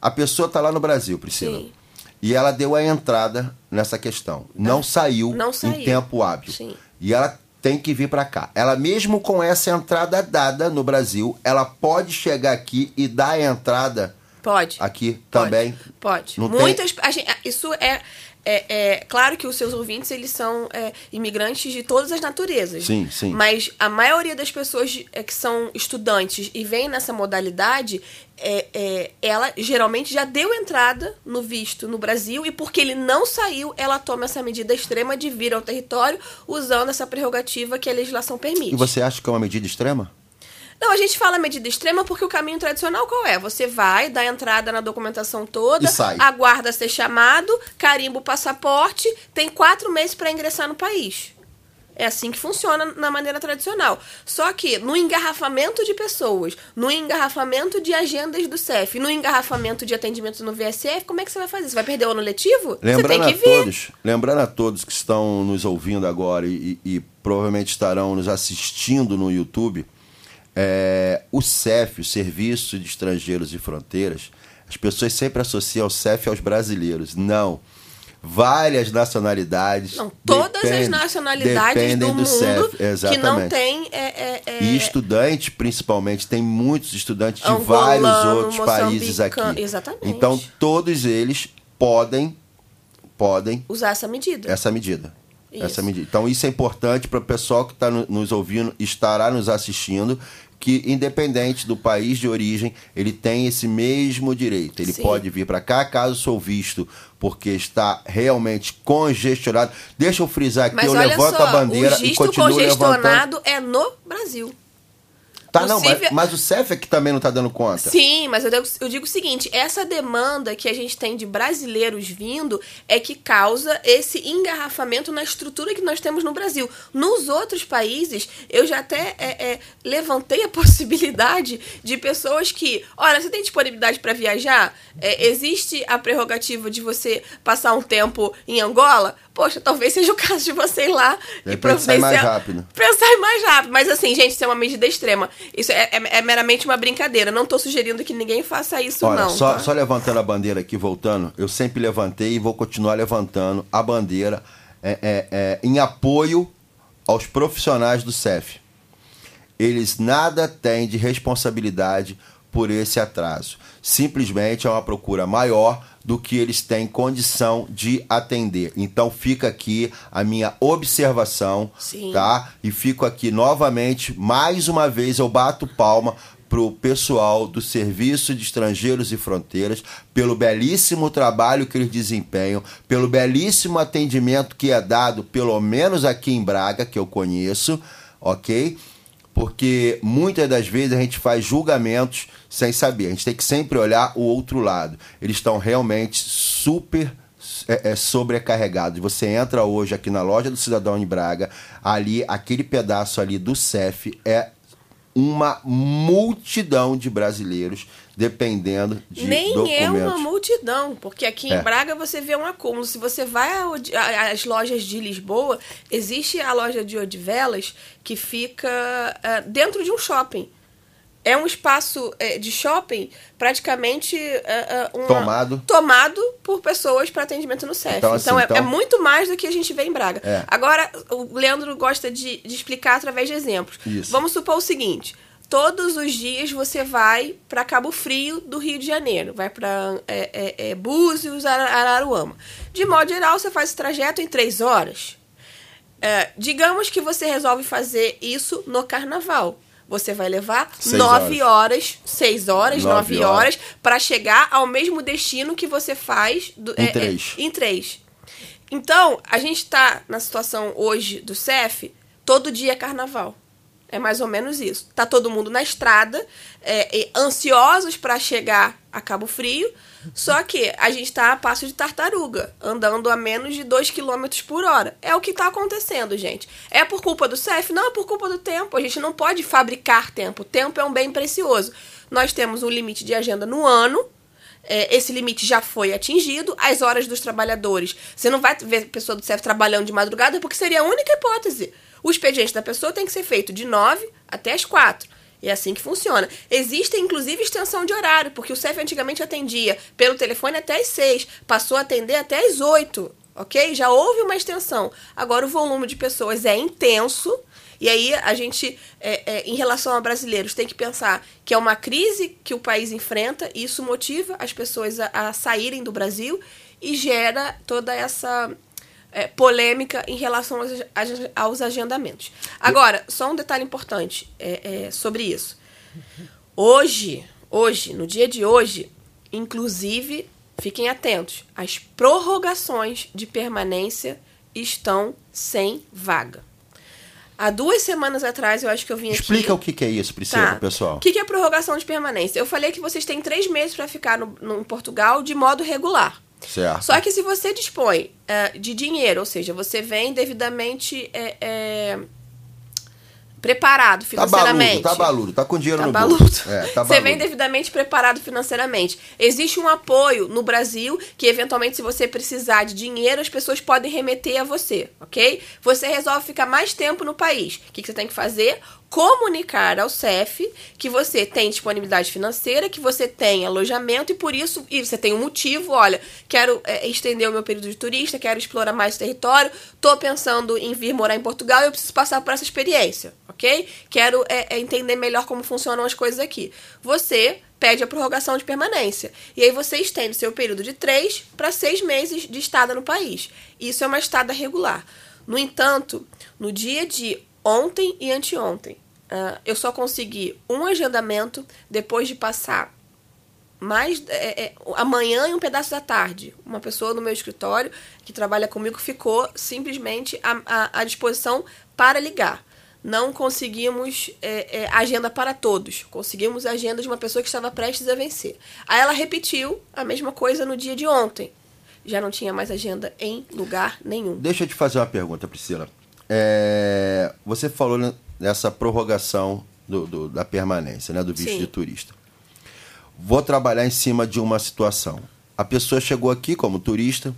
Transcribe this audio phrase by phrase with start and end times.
[0.00, 1.56] A pessoa está lá no Brasil, Priscila.
[1.58, 1.72] Sim.
[2.26, 4.46] E ela deu a entrada nessa questão.
[4.54, 5.74] Não saiu Não saiu.
[5.74, 6.50] em tempo hábil.
[6.50, 6.74] Sim.
[6.98, 8.48] E ela tem que vir para cá.
[8.54, 13.40] Ela mesmo com essa entrada dada no Brasil, ela pode chegar aqui e dar a
[13.42, 14.78] entrada Pode.
[14.80, 15.78] aqui também.
[16.00, 16.40] Pode.
[16.40, 16.94] Não tem- Muitas.
[17.02, 18.00] a gente- isso é,
[18.46, 18.96] é, é.
[19.06, 22.84] Claro que os seus ouvintes eles são é, imigrantes de todas as naturezas.
[22.84, 23.32] Sim, sim.
[23.32, 28.00] Mas a maioria das pessoas é, que são estudantes e vêm nessa modalidade,
[28.38, 33.24] é, é, ela geralmente já deu entrada no visto no Brasil e porque ele não
[33.24, 37.92] saiu, ela toma essa medida extrema de vir ao território usando essa prerrogativa que a
[37.92, 38.74] legislação permite.
[38.74, 40.10] E você acha que é uma medida extrema?
[40.80, 43.38] Não, a gente fala medida extrema porque o caminho tradicional qual é?
[43.38, 49.92] Você vai, dá entrada na documentação toda, aguarda ser chamado, carimba o passaporte, tem quatro
[49.92, 51.33] meses para ingressar no país.
[51.96, 54.00] É assim que funciona na maneira tradicional.
[54.24, 59.94] Só que no engarrafamento de pessoas, no engarrafamento de agendas do CEF, no engarrafamento de
[59.94, 61.68] atendimento no VSF, como é que você vai fazer?
[61.68, 62.70] Você vai perder o ano letivo?
[62.76, 63.44] você Lembrando tem a que vir.
[63.44, 69.16] todos, lembrando a todos que estão nos ouvindo agora e, e provavelmente estarão nos assistindo
[69.16, 69.86] no YouTube,
[70.54, 74.30] é, o CEF, o Serviço de Estrangeiros e Fronteiras,
[74.68, 77.14] as pessoas sempre associam o CEF aos brasileiros.
[77.14, 77.60] Não.
[78.26, 79.96] Várias nacionalidades.
[79.96, 83.22] Não, todas as dependem- nacionalidades dependem do, mundo CEF, que exatamente.
[83.22, 88.66] não tem é, é, é, E estudantes, principalmente, tem muitos estudantes de Angolano, vários outros
[88.66, 89.40] países aqui.
[89.60, 90.08] exatamente.
[90.08, 92.34] Então, todos eles podem,
[93.16, 94.50] podem usar essa medida.
[94.50, 95.12] essa medida.
[95.52, 95.64] Isso.
[95.66, 96.04] Essa medida.
[96.08, 100.18] Então, isso é importante para o pessoal que está nos ouvindo, estará nos assistindo,
[100.64, 104.80] que independente do país de origem, ele tem esse mesmo direito.
[104.80, 105.02] Ele Sim.
[105.02, 106.88] pode vir para cá, caso sou visto,
[107.20, 109.72] porque está realmente congestionado.
[109.98, 112.92] Deixa eu frisar aqui, Mas eu levanto só, a bandeira o e continuo levantando.
[112.94, 114.54] congestionado é no Brasil.
[115.54, 117.88] Tá, não, mas, possível- mas o CEF é que também não está dando conta.
[117.88, 121.24] Sim, mas eu digo, eu digo o seguinte: essa demanda que a gente tem de
[121.24, 126.68] brasileiros vindo é que causa esse engarrafamento na estrutura que nós temos no Brasil.
[126.92, 133.20] Nos outros países, eu já até é, é, levantei a possibilidade de pessoas que, olha,
[133.20, 134.76] você tem disponibilidade para viajar?
[135.00, 139.16] É, existe a prerrogativa de você passar um tempo em Angola?
[139.34, 142.66] Poxa, talvez seja o caso de você ir lá e sai mais providenciar- rápido.
[143.20, 143.72] Mais rápido.
[143.72, 145.28] Mas assim, gente, isso é uma medida extrema.
[145.56, 147.32] Isso é, é- é meramente uma brincadeira.
[147.32, 149.30] Não tô sugerindo que ninguém faça isso, Olha, não.
[149.30, 149.58] só, tá?
[149.58, 154.40] só levantando a bandeira aqui, voltando, eu sempre levantei e vou continuar levantando a bandeira
[154.82, 156.48] é, é, é, em apoio
[157.06, 158.60] aos profissionais do CEF.
[159.58, 162.18] Eles nada têm de responsabilidade
[162.52, 163.56] por esse atraso.
[163.82, 168.72] Simplesmente é uma procura maior do que eles têm condição de atender.
[168.76, 172.12] Então fica aqui a minha observação, Sim.
[172.12, 172.52] tá?
[172.62, 176.14] E fico aqui novamente, mais uma vez eu bato palma
[176.48, 179.82] pro pessoal do Serviço de Estrangeiros e Fronteiras
[180.12, 186.32] pelo belíssimo trabalho que eles desempenham, pelo belíssimo atendimento que é dado, pelo menos aqui
[186.32, 187.80] em Braga, que eu conheço,
[188.20, 188.76] ok?
[189.32, 193.06] Porque muitas das vezes a gente faz julgamentos sem saber.
[193.06, 194.96] A gente tem que sempre olhar o outro lado.
[195.20, 197.12] Eles estão realmente super
[197.66, 199.00] é, é, sobrecarregados.
[199.00, 201.50] Você entra hoje aqui na loja do Cidadão em Braga,
[201.82, 204.50] ali, aquele pedaço ali do CEF é
[205.14, 207.86] uma multidão de brasileiros
[208.16, 210.00] dependendo de Nem documentos.
[210.00, 211.58] é uma multidão, porque aqui É.
[211.58, 212.84] em Braga você vê um acúmulo.
[212.84, 213.50] Se você vai
[214.32, 215.58] às lojas de Lisboa,
[215.90, 217.74] existe a loja de Odivelas
[218.04, 218.68] que fica
[219.22, 220.48] ah, dentro de um shopping.
[221.24, 223.08] É um espaço eh, de shopping
[223.38, 224.16] praticamente
[224.46, 225.62] ah, ah, uma- Tomado.
[225.66, 227.96] tomado por pessoas para atendimento no CEF.
[227.96, 230.20] Então, Então, assim, é, então- é muito mais do que a gente vê em Braga.
[230.22, 230.44] É.
[230.46, 233.78] Agora, o Leandro gosta de, de explicar através de exemplos.
[233.86, 234.10] Isso.
[234.12, 235.16] Vamos supor o seguinte:
[235.48, 240.30] todos os dias você vai para Cabo Frio do Rio de Janeiro, vai para é,
[240.58, 242.36] é, é, Búzios, Ara- Araruama.
[242.72, 245.16] De modo geral, você faz esse trajeto em três horas.
[246.02, 249.58] É, digamos que você resolve fazer isso no carnaval.
[249.88, 255.02] Você vai levar Seis nove horas, seis horas, Nove nove horas, para chegar ao mesmo
[255.02, 257.34] destino que você faz do- Em é, é, três.
[257.38, 258.00] em três.
[258.70, 263.36] Então, a gente está na situação hoje do CEF, todo dia é carnaval.
[263.94, 264.88] É mais ou menos isso.
[264.92, 266.26] Tá todo mundo na estrada,
[266.60, 269.72] é, ansiosos para chegar a Cabo Frio,
[270.12, 274.24] só que a gente tá a passo de tartaruga, andando a menos de 2 km
[274.48, 274.96] por hora.
[275.00, 276.48] É o que tá acontecendo, gente.
[276.72, 277.72] É por culpa do CEF?
[277.72, 278.76] Não, é por culpa do tempo.
[278.76, 280.42] A gente não pode fabricar tempo.
[280.42, 281.72] O tempo é um bem precioso.
[282.10, 284.04] Nós temos um limite de agenda no ano,
[284.64, 286.56] é, esse limite já foi atingido.
[286.58, 287.94] As horas dos trabalhadores.
[288.16, 291.72] Você não vai ver pessoa do CEF trabalhando de madrugada porque seria a única hipótese.
[292.04, 295.08] O expediente da pessoa tem que ser feito de 9 até as 4.
[295.40, 296.28] E é assim que funciona.
[296.50, 301.26] Existe, inclusive, extensão de horário, porque o CEF antigamente atendia pelo telefone até as 6,
[301.46, 303.74] passou a atender até as 8, ok?
[303.74, 304.92] Já houve uma extensão.
[305.16, 307.34] Agora o volume de pessoas é intenso,
[307.80, 311.58] e aí a gente, é, é, em relação a brasileiros, tem que pensar que é
[311.58, 315.90] uma crise que o país enfrenta, e isso motiva as pessoas a, a saírem do
[315.90, 316.38] Brasil
[316.82, 318.54] e gera toda essa
[319.14, 320.70] é, polêmica em relação aos,
[321.34, 322.30] aos agendamentos.
[322.60, 325.56] Agora, só um detalhe importante é, é, sobre isso.
[326.56, 328.90] Hoje, hoje, no dia de hoje,
[329.32, 334.20] inclusive, fiquem atentos, as prorrogações de permanência
[334.54, 336.42] estão sem vaga.
[337.36, 339.20] Há duas semanas atrás, eu acho que eu vim aqui...
[339.20, 340.54] Explica o que, que é isso, Priscila, Tá.
[340.56, 340.96] pessoal.
[340.98, 342.38] O que, que é prorrogação de permanência?
[342.38, 345.64] Eu falei que vocês têm três meses para ficar no, no- em Portugal de modo
[345.64, 346.22] regular.
[346.48, 346.82] Certo.
[346.84, 351.98] Só que se você dispõe eh, de dinheiro, ou seja, você vem devidamente eh, eh,
[353.40, 354.80] preparado Tá financeiramente.
[354.80, 356.18] baludo, tá baludo, tá com dinheiro Tá no baludo.
[356.18, 356.48] bolso.
[356.50, 358.98] É, tá Você vem devidamente preparado financeiramente.
[359.18, 363.90] Existe um apoio no Brasil que, eventualmente, se você precisar de dinheiro, as pessoas podem
[363.92, 365.42] remeter a você, ok?
[365.60, 367.56] Você resolve ficar mais tempo no país.
[367.68, 368.58] O que, que você tem que fazer?
[368.94, 374.64] Comunicar ao CEF que você tem disponibilidade financeira, que você tem alojamento e por isso
[374.70, 375.72] e você tem um motivo.
[375.72, 379.96] Olha, quero é, estender o meu período de turista, quero explorar mais o território, tô
[379.96, 383.68] pensando em vir morar em Portugal e eu preciso passar por essa experiência, ok?
[383.90, 386.52] Quero é, é, entender melhor como funcionam as coisas aqui.
[386.80, 389.12] Você pede a prorrogação de permanência.
[389.36, 393.28] E aí você estende seu período de três para seis meses de estada no país.
[393.58, 394.86] Isso é uma estada regular.
[395.26, 396.06] No entanto,
[396.38, 398.83] no dia de ontem e anteontem,
[399.14, 402.74] ah, eu só consegui um agendamento depois de passar
[403.60, 406.34] mais é, é, amanhã e um pedaço da tarde.
[406.44, 407.70] Uma pessoa no meu escritório
[408.04, 411.44] que trabalha comigo ficou simplesmente à, à- à disposição
[411.76, 412.44] para ligar.
[412.82, 415.84] Não conseguimos é, é, agenda para todos.
[415.90, 418.36] Conseguimos a agenda de uma pessoa que estava prestes a vencer.
[418.68, 421.32] Aí ela repetiu a mesma coisa no dia de ontem.
[421.86, 424.16] Já não tinha mais agenda em lugar nenhum.
[424.18, 425.68] Deixa eu te fazer uma pergunta, Priscila.
[426.08, 427.94] É, você falou né,
[428.24, 431.38] nessa prorrogação do- do- da permanência, né, do visto Sim.
[431.40, 431.94] de turista.
[432.98, 434.98] Vou trabalhar em cima de uma situação.
[435.36, 437.14] A pessoa chegou aqui como turista,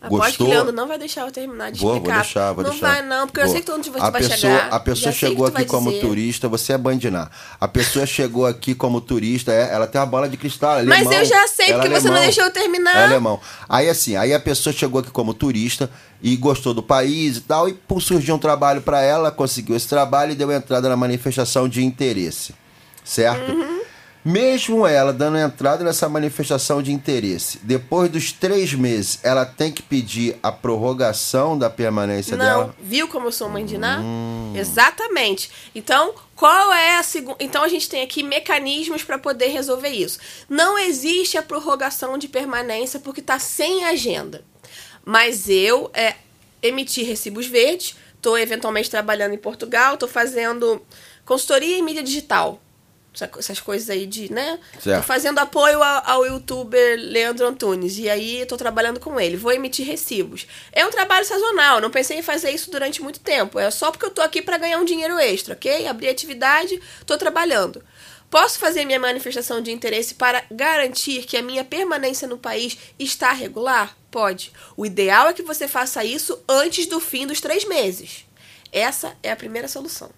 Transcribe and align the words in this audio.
Aposto 0.00 0.24
Gostou? 0.26 0.46
que 0.46 0.52
Leandro 0.52 0.72
não 0.72 0.86
vai 0.86 0.96
deixar 0.96 1.22
eu 1.22 1.32
terminar 1.32 1.72
de 1.72 1.80
Vou, 1.80 1.88
vou 1.90 1.96
explicar. 1.98 2.22
deixar, 2.22 2.52
vou 2.52 2.62
não 2.62 2.70
deixar. 2.70 2.86
vai 2.86 3.02
não, 3.02 3.26
porque 3.26 3.40
eu 3.40 3.44
Vou. 3.46 3.52
sei 3.52 3.62
que 3.62 3.72
onde 3.72 3.90
você 3.90 3.98
a 4.00 4.10
vai 4.10 4.22
pessoa, 4.22 4.38
chegar. 4.38 4.68
A 4.72 4.78
pessoa 4.80 5.12
chegou 5.12 5.46
aqui 5.46 5.64
como 5.64 5.90
dizer. 5.90 6.00
turista, 6.02 6.48
você 6.48 6.72
é 6.72 6.78
bandinar. 6.78 7.30
A 7.60 7.66
pessoa 7.66 8.06
chegou 8.06 8.46
aqui 8.46 8.76
como 8.76 9.00
turista, 9.00 9.52
é, 9.52 9.74
ela 9.74 9.88
tem 9.88 10.00
uma 10.00 10.06
bola 10.06 10.28
de 10.28 10.36
cristal, 10.36 10.78
é 10.78 10.82
Mas 10.84 11.00
alemão, 11.00 11.14
eu 11.14 11.24
já 11.24 11.48
sei, 11.48 11.70
ela 11.70 11.82
porque 11.82 11.96
é 11.96 12.00
você 12.00 12.08
não 12.08 12.20
deixou 12.20 12.44
eu 12.44 12.52
terminar. 12.52 12.96
É 12.96 13.04
alemão. 13.06 13.40
Aí 13.68 13.88
assim, 13.88 14.14
aí 14.14 14.32
a 14.32 14.38
pessoa 14.38 14.72
chegou 14.72 15.00
aqui 15.00 15.10
como 15.10 15.34
turista 15.34 15.90
e 16.22 16.36
gostou 16.36 16.72
do 16.72 16.82
país 16.82 17.38
e 17.38 17.40
tal, 17.40 17.68
e 17.68 17.72
por 17.72 18.00
surgiu 18.00 18.36
um 18.36 18.38
trabalho 18.38 18.80
para 18.80 19.02
ela, 19.02 19.32
conseguiu 19.32 19.74
esse 19.74 19.88
trabalho 19.88 20.30
e 20.30 20.36
deu 20.36 20.52
entrada 20.52 20.88
na 20.88 20.96
manifestação 20.96 21.68
de 21.68 21.84
interesse. 21.84 22.54
Certo? 23.04 23.50
Uhum. 23.50 23.77
Mesmo 24.28 24.86
ela 24.86 25.10
dando 25.10 25.38
entrada 25.38 25.82
nessa 25.82 26.06
manifestação 26.06 26.82
de 26.82 26.92
interesse, 26.92 27.60
depois 27.62 28.10
dos 28.10 28.30
três 28.30 28.74
meses, 28.74 29.18
ela 29.22 29.46
tem 29.46 29.72
que 29.72 29.82
pedir 29.82 30.36
a 30.42 30.52
prorrogação 30.52 31.56
da 31.56 31.70
permanência 31.70 32.36
Não, 32.36 32.44
dela? 32.44 32.76
viu 32.78 33.08
como 33.08 33.28
eu 33.28 33.32
sou 33.32 33.48
mãe 33.48 33.64
de 33.64 33.78
Ná? 33.78 34.02
Exatamente. 34.54 35.50
Então, 35.74 36.12
qual 36.36 36.70
é 36.74 36.98
a 36.98 37.02
segunda. 37.02 37.38
Então, 37.40 37.62
a 37.62 37.68
gente 37.68 37.88
tem 37.88 38.02
aqui 38.02 38.22
mecanismos 38.22 39.02
para 39.02 39.18
poder 39.18 39.46
resolver 39.46 39.88
isso. 39.88 40.18
Não 40.46 40.78
existe 40.78 41.38
a 41.38 41.42
prorrogação 41.42 42.18
de 42.18 42.28
permanência 42.28 43.00
porque 43.00 43.20
está 43.20 43.38
sem 43.38 43.86
agenda. 43.86 44.44
Mas 45.06 45.48
eu 45.48 45.90
é, 45.94 46.16
emiti 46.62 47.02
recibos 47.02 47.46
verdes, 47.46 47.96
estou 48.14 48.38
eventualmente 48.38 48.90
trabalhando 48.90 49.32
em 49.32 49.38
Portugal, 49.38 49.94
estou 49.94 50.06
fazendo 50.06 50.82
consultoria 51.24 51.78
em 51.78 51.82
mídia 51.82 52.02
digital. 52.02 52.60
Essa- 53.14 53.30
Essas 53.38 53.60
coisas 53.60 53.90
aí 53.90 54.06
de, 54.06 54.32
né? 54.32 54.58
Certo. 54.80 55.00
Tô 55.02 55.06
fazendo 55.06 55.38
apoio 55.38 55.82
ao, 55.82 56.02
ao 56.10 56.26
youtuber 56.26 56.98
Leandro 57.00 57.46
Antunes. 57.46 57.98
E 57.98 58.08
aí 58.08 58.44
tô 58.46 58.56
trabalhando 58.56 59.00
com 59.00 59.18
ele. 59.18 59.36
Vou 59.36 59.50
emitir 59.52 59.86
recibos. 59.86 60.46
É 60.72 60.86
um 60.86 60.90
trabalho 60.90 61.24
sazonal. 61.26 61.80
Não 61.80 61.90
pensei 61.90 62.18
em 62.18 62.22
fazer 62.22 62.50
isso 62.50 62.70
durante 62.70 63.02
muito 63.02 63.18
tempo. 63.20 63.58
É 63.58 63.70
só 63.70 63.90
porque 63.90 64.06
eu 64.06 64.10
tô 64.10 64.22
aqui 64.22 64.40
para 64.42 64.58
ganhar 64.58 64.78
um 64.78 64.84
dinheiro 64.84 65.18
extra, 65.18 65.54
ok? 65.54 65.86
Abri 65.88 66.08
atividade, 66.08 66.80
tô 67.06 67.16
trabalhando. 67.18 67.82
Posso 68.30 68.58
fazer 68.58 68.84
minha 68.84 69.00
manifestação 69.00 69.62
de 69.62 69.72
interesse 69.72 70.14
para 70.14 70.44
garantir 70.50 71.24
que 71.24 71.34
a 71.36 71.42
minha 71.42 71.64
permanência 71.64 72.28
no 72.28 72.36
país 72.36 72.76
está 72.98 73.32
regular? 73.32 73.96
Pode. 74.10 74.52
O 74.76 74.84
ideal 74.84 75.28
é 75.28 75.32
que 75.32 75.42
você 75.42 75.66
faça 75.66 76.04
isso 76.04 76.38
antes 76.46 76.86
do 76.86 77.00
fim 77.00 77.26
dos 77.26 77.40
três 77.40 77.64
meses. 77.64 78.26
Essa 78.70 79.16
é 79.22 79.32
a 79.32 79.36
primeira 79.36 79.66
solução. 79.66 80.10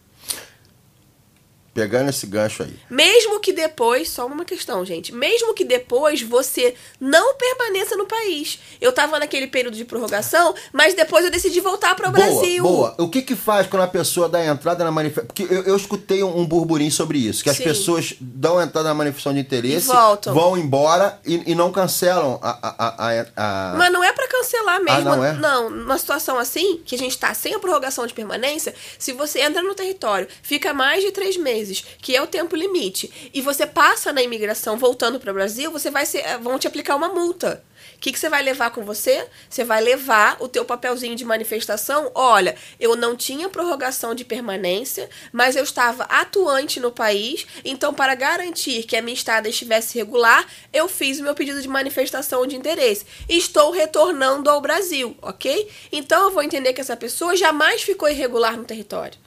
Pegando 1.80 2.10
esse 2.10 2.26
gancho 2.26 2.62
aí. 2.62 2.74
Mesmo 2.90 3.40
que 3.40 3.52
depois, 3.52 4.08
só 4.10 4.26
uma 4.26 4.44
questão, 4.44 4.84
gente. 4.84 5.14
Mesmo 5.14 5.54
que 5.54 5.64
depois 5.64 6.20
você 6.22 6.74
não 7.00 7.34
permaneça 7.36 7.96
no 7.96 8.06
país. 8.06 8.58
Eu 8.80 8.92
tava 8.92 9.18
naquele 9.18 9.46
período 9.46 9.76
de 9.76 9.84
prorrogação, 9.84 10.54
mas 10.72 10.94
depois 10.94 11.24
eu 11.24 11.30
decidi 11.30 11.60
voltar 11.60 11.94
para 11.96 12.08
o 12.08 12.12
Brasil. 12.12 12.62
Boa. 12.62 12.94
O 12.98 13.08
que 13.08 13.22
que 13.22 13.34
faz 13.34 13.66
quando 13.66 13.82
a 13.82 13.86
pessoa 13.88 14.28
dá 14.28 14.44
entrada 14.44 14.84
na 14.84 14.90
manifestação? 14.90 15.26
Porque 15.26 15.42
eu, 15.52 15.62
eu 15.64 15.76
escutei 15.76 16.22
um, 16.22 16.38
um 16.40 16.46
burburinho 16.46 16.90
sobre 16.92 17.18
isso, 17.18 17.42
que 17.42 17.50
as 17.50 17.56
Sim. 17.56 17.64
pessoas 17.64 18.14
dão 18.20 18.60
entrada 18.60 18.88
na 18.88 18.94
manifestação 18.94 19.32
de 19.34 19.40
interesse, 19.40 19.86
voltam. 19.86 20.34
vão 20.34 20.56
embora 20.58 21.18
e, 21.24 21.50
e 21.52 21.54
não 21.54 21.72
cancelam 21.72 22.38
a... 22.42 22.50
a, 22.50 22.74
a, 22.78 23.10
a- 23.20 23.26
a- 23.36 23.74
Mas 23.78 23.92
não 23.92 24.02
é 24.04 24.12
pra 24.12 24.28
cancelar 24.28 24.82
mesmo. 24.82 25.10
Ah, 25.10 25.16
não 25.16 25.24
é? 25.24 25.32
Não, 25.32 25.70
numa 25.70 25.98
situação 25.98 26.38
assim, 26.38 26.80
que 26.84 26.94
a 26.94 26.98
gente 26.98 27.16
tá 27.18 27.32
sem 27.34 27.54
a 27.54 27.58
prorrogação 27.58 28.06
de 28.06 28.12
permanência, 28.14 28.74
se 28.98 29.12
você 29.12 29.40
entra 29.40 29.62
no 29.62 29.74
território, 29.74 30.28
fica 30.42 30.72
mais 30.74 31.02
de 31.02 31.10
três 31.12 31.36
meses, 31.36 31.69
que 32.00 32.16
é 32.16 32.22
o 32.22 32.26
tempo 32.26 32.56
limite, 32.56 33.30
e 33.32 33.40
você 33.40 33.66
passa 33.66 34.12
na 34.12 34.22
imigração 34.22 34.76
voltando 34.76 35.20
para 35.20 35.30
o 35.30 35.34
Brasil, 35.34 35.70
você 35.70 35.90
vai 35.90 36.06
ser, 36.06 36.38
vão 36.38 36.58
te 36.58 36.66
aplicar 36.66 36.96
uma 36.96 37.08
multa. 37.08 37.62
O 37.96 38.00
que, 38.00 38.12
que 38.12 38.18
você 38.18 38.30
vai 38.30 38.42
levar 38.42 38.70
com 38.70 38.82
você? 38.82 39.26
Você 39.48 39.62
vai 39.62 39.80
levar 39.82 40.36
o 40.40 40.48
teu 40.48 40.64
papelzinho 40.64 41.14
de 41.14 41.24
manifestação. 41.24 42.10
Olha, 42.14 42.56
eu 42.78 42.96
não 42.96 43.14
tinha 43.14 43.48
prorrogação 43.48 44.14
de 44.14 44.24
permanência, 44.24 45.08
mas 45.32 45.54
eu 45.54 45.62
estava 45.62 46.04
atuante 46.04 46.80
no 46.80 46.90
país. 46.90 47.46
Então, 47.62 47.92
para 47.92 48.14
garantir 48.14 48.84
que 48.84 48.96
a 48.96 49.02
minha 49.02 49.14
estada 49.14 49.48
estivesse 49.48 49.98
regular, 49.98 50.46
eu 50.72 50.88
fiz 50.88 51.20
o 51.20 51.22
meu 51.22 51.34
pedido 51.34 51.60
de 51.60 51.68
manifestação 51.68 52.46
de 52.46 52.56
interesse. 52.56 53.04
Estou 53.28 53.70
retornando 53.70 54.48
ao 54.48 54.62
Brasil, 54.62 55.14
ok? 55.20 55.68
Então, 55.92 56.24
eu 56.24 56.30
vou 56.30 56.42
entender 56.42 56.72
que 56.72 56.80
essa 56.80 56.96
pessoa 56.96 57.36
jamais 57.36 57.82
ficou 57.82 58.08
irregular 58.08 58.56
no 58.56 58.64
território. 58.64 59.18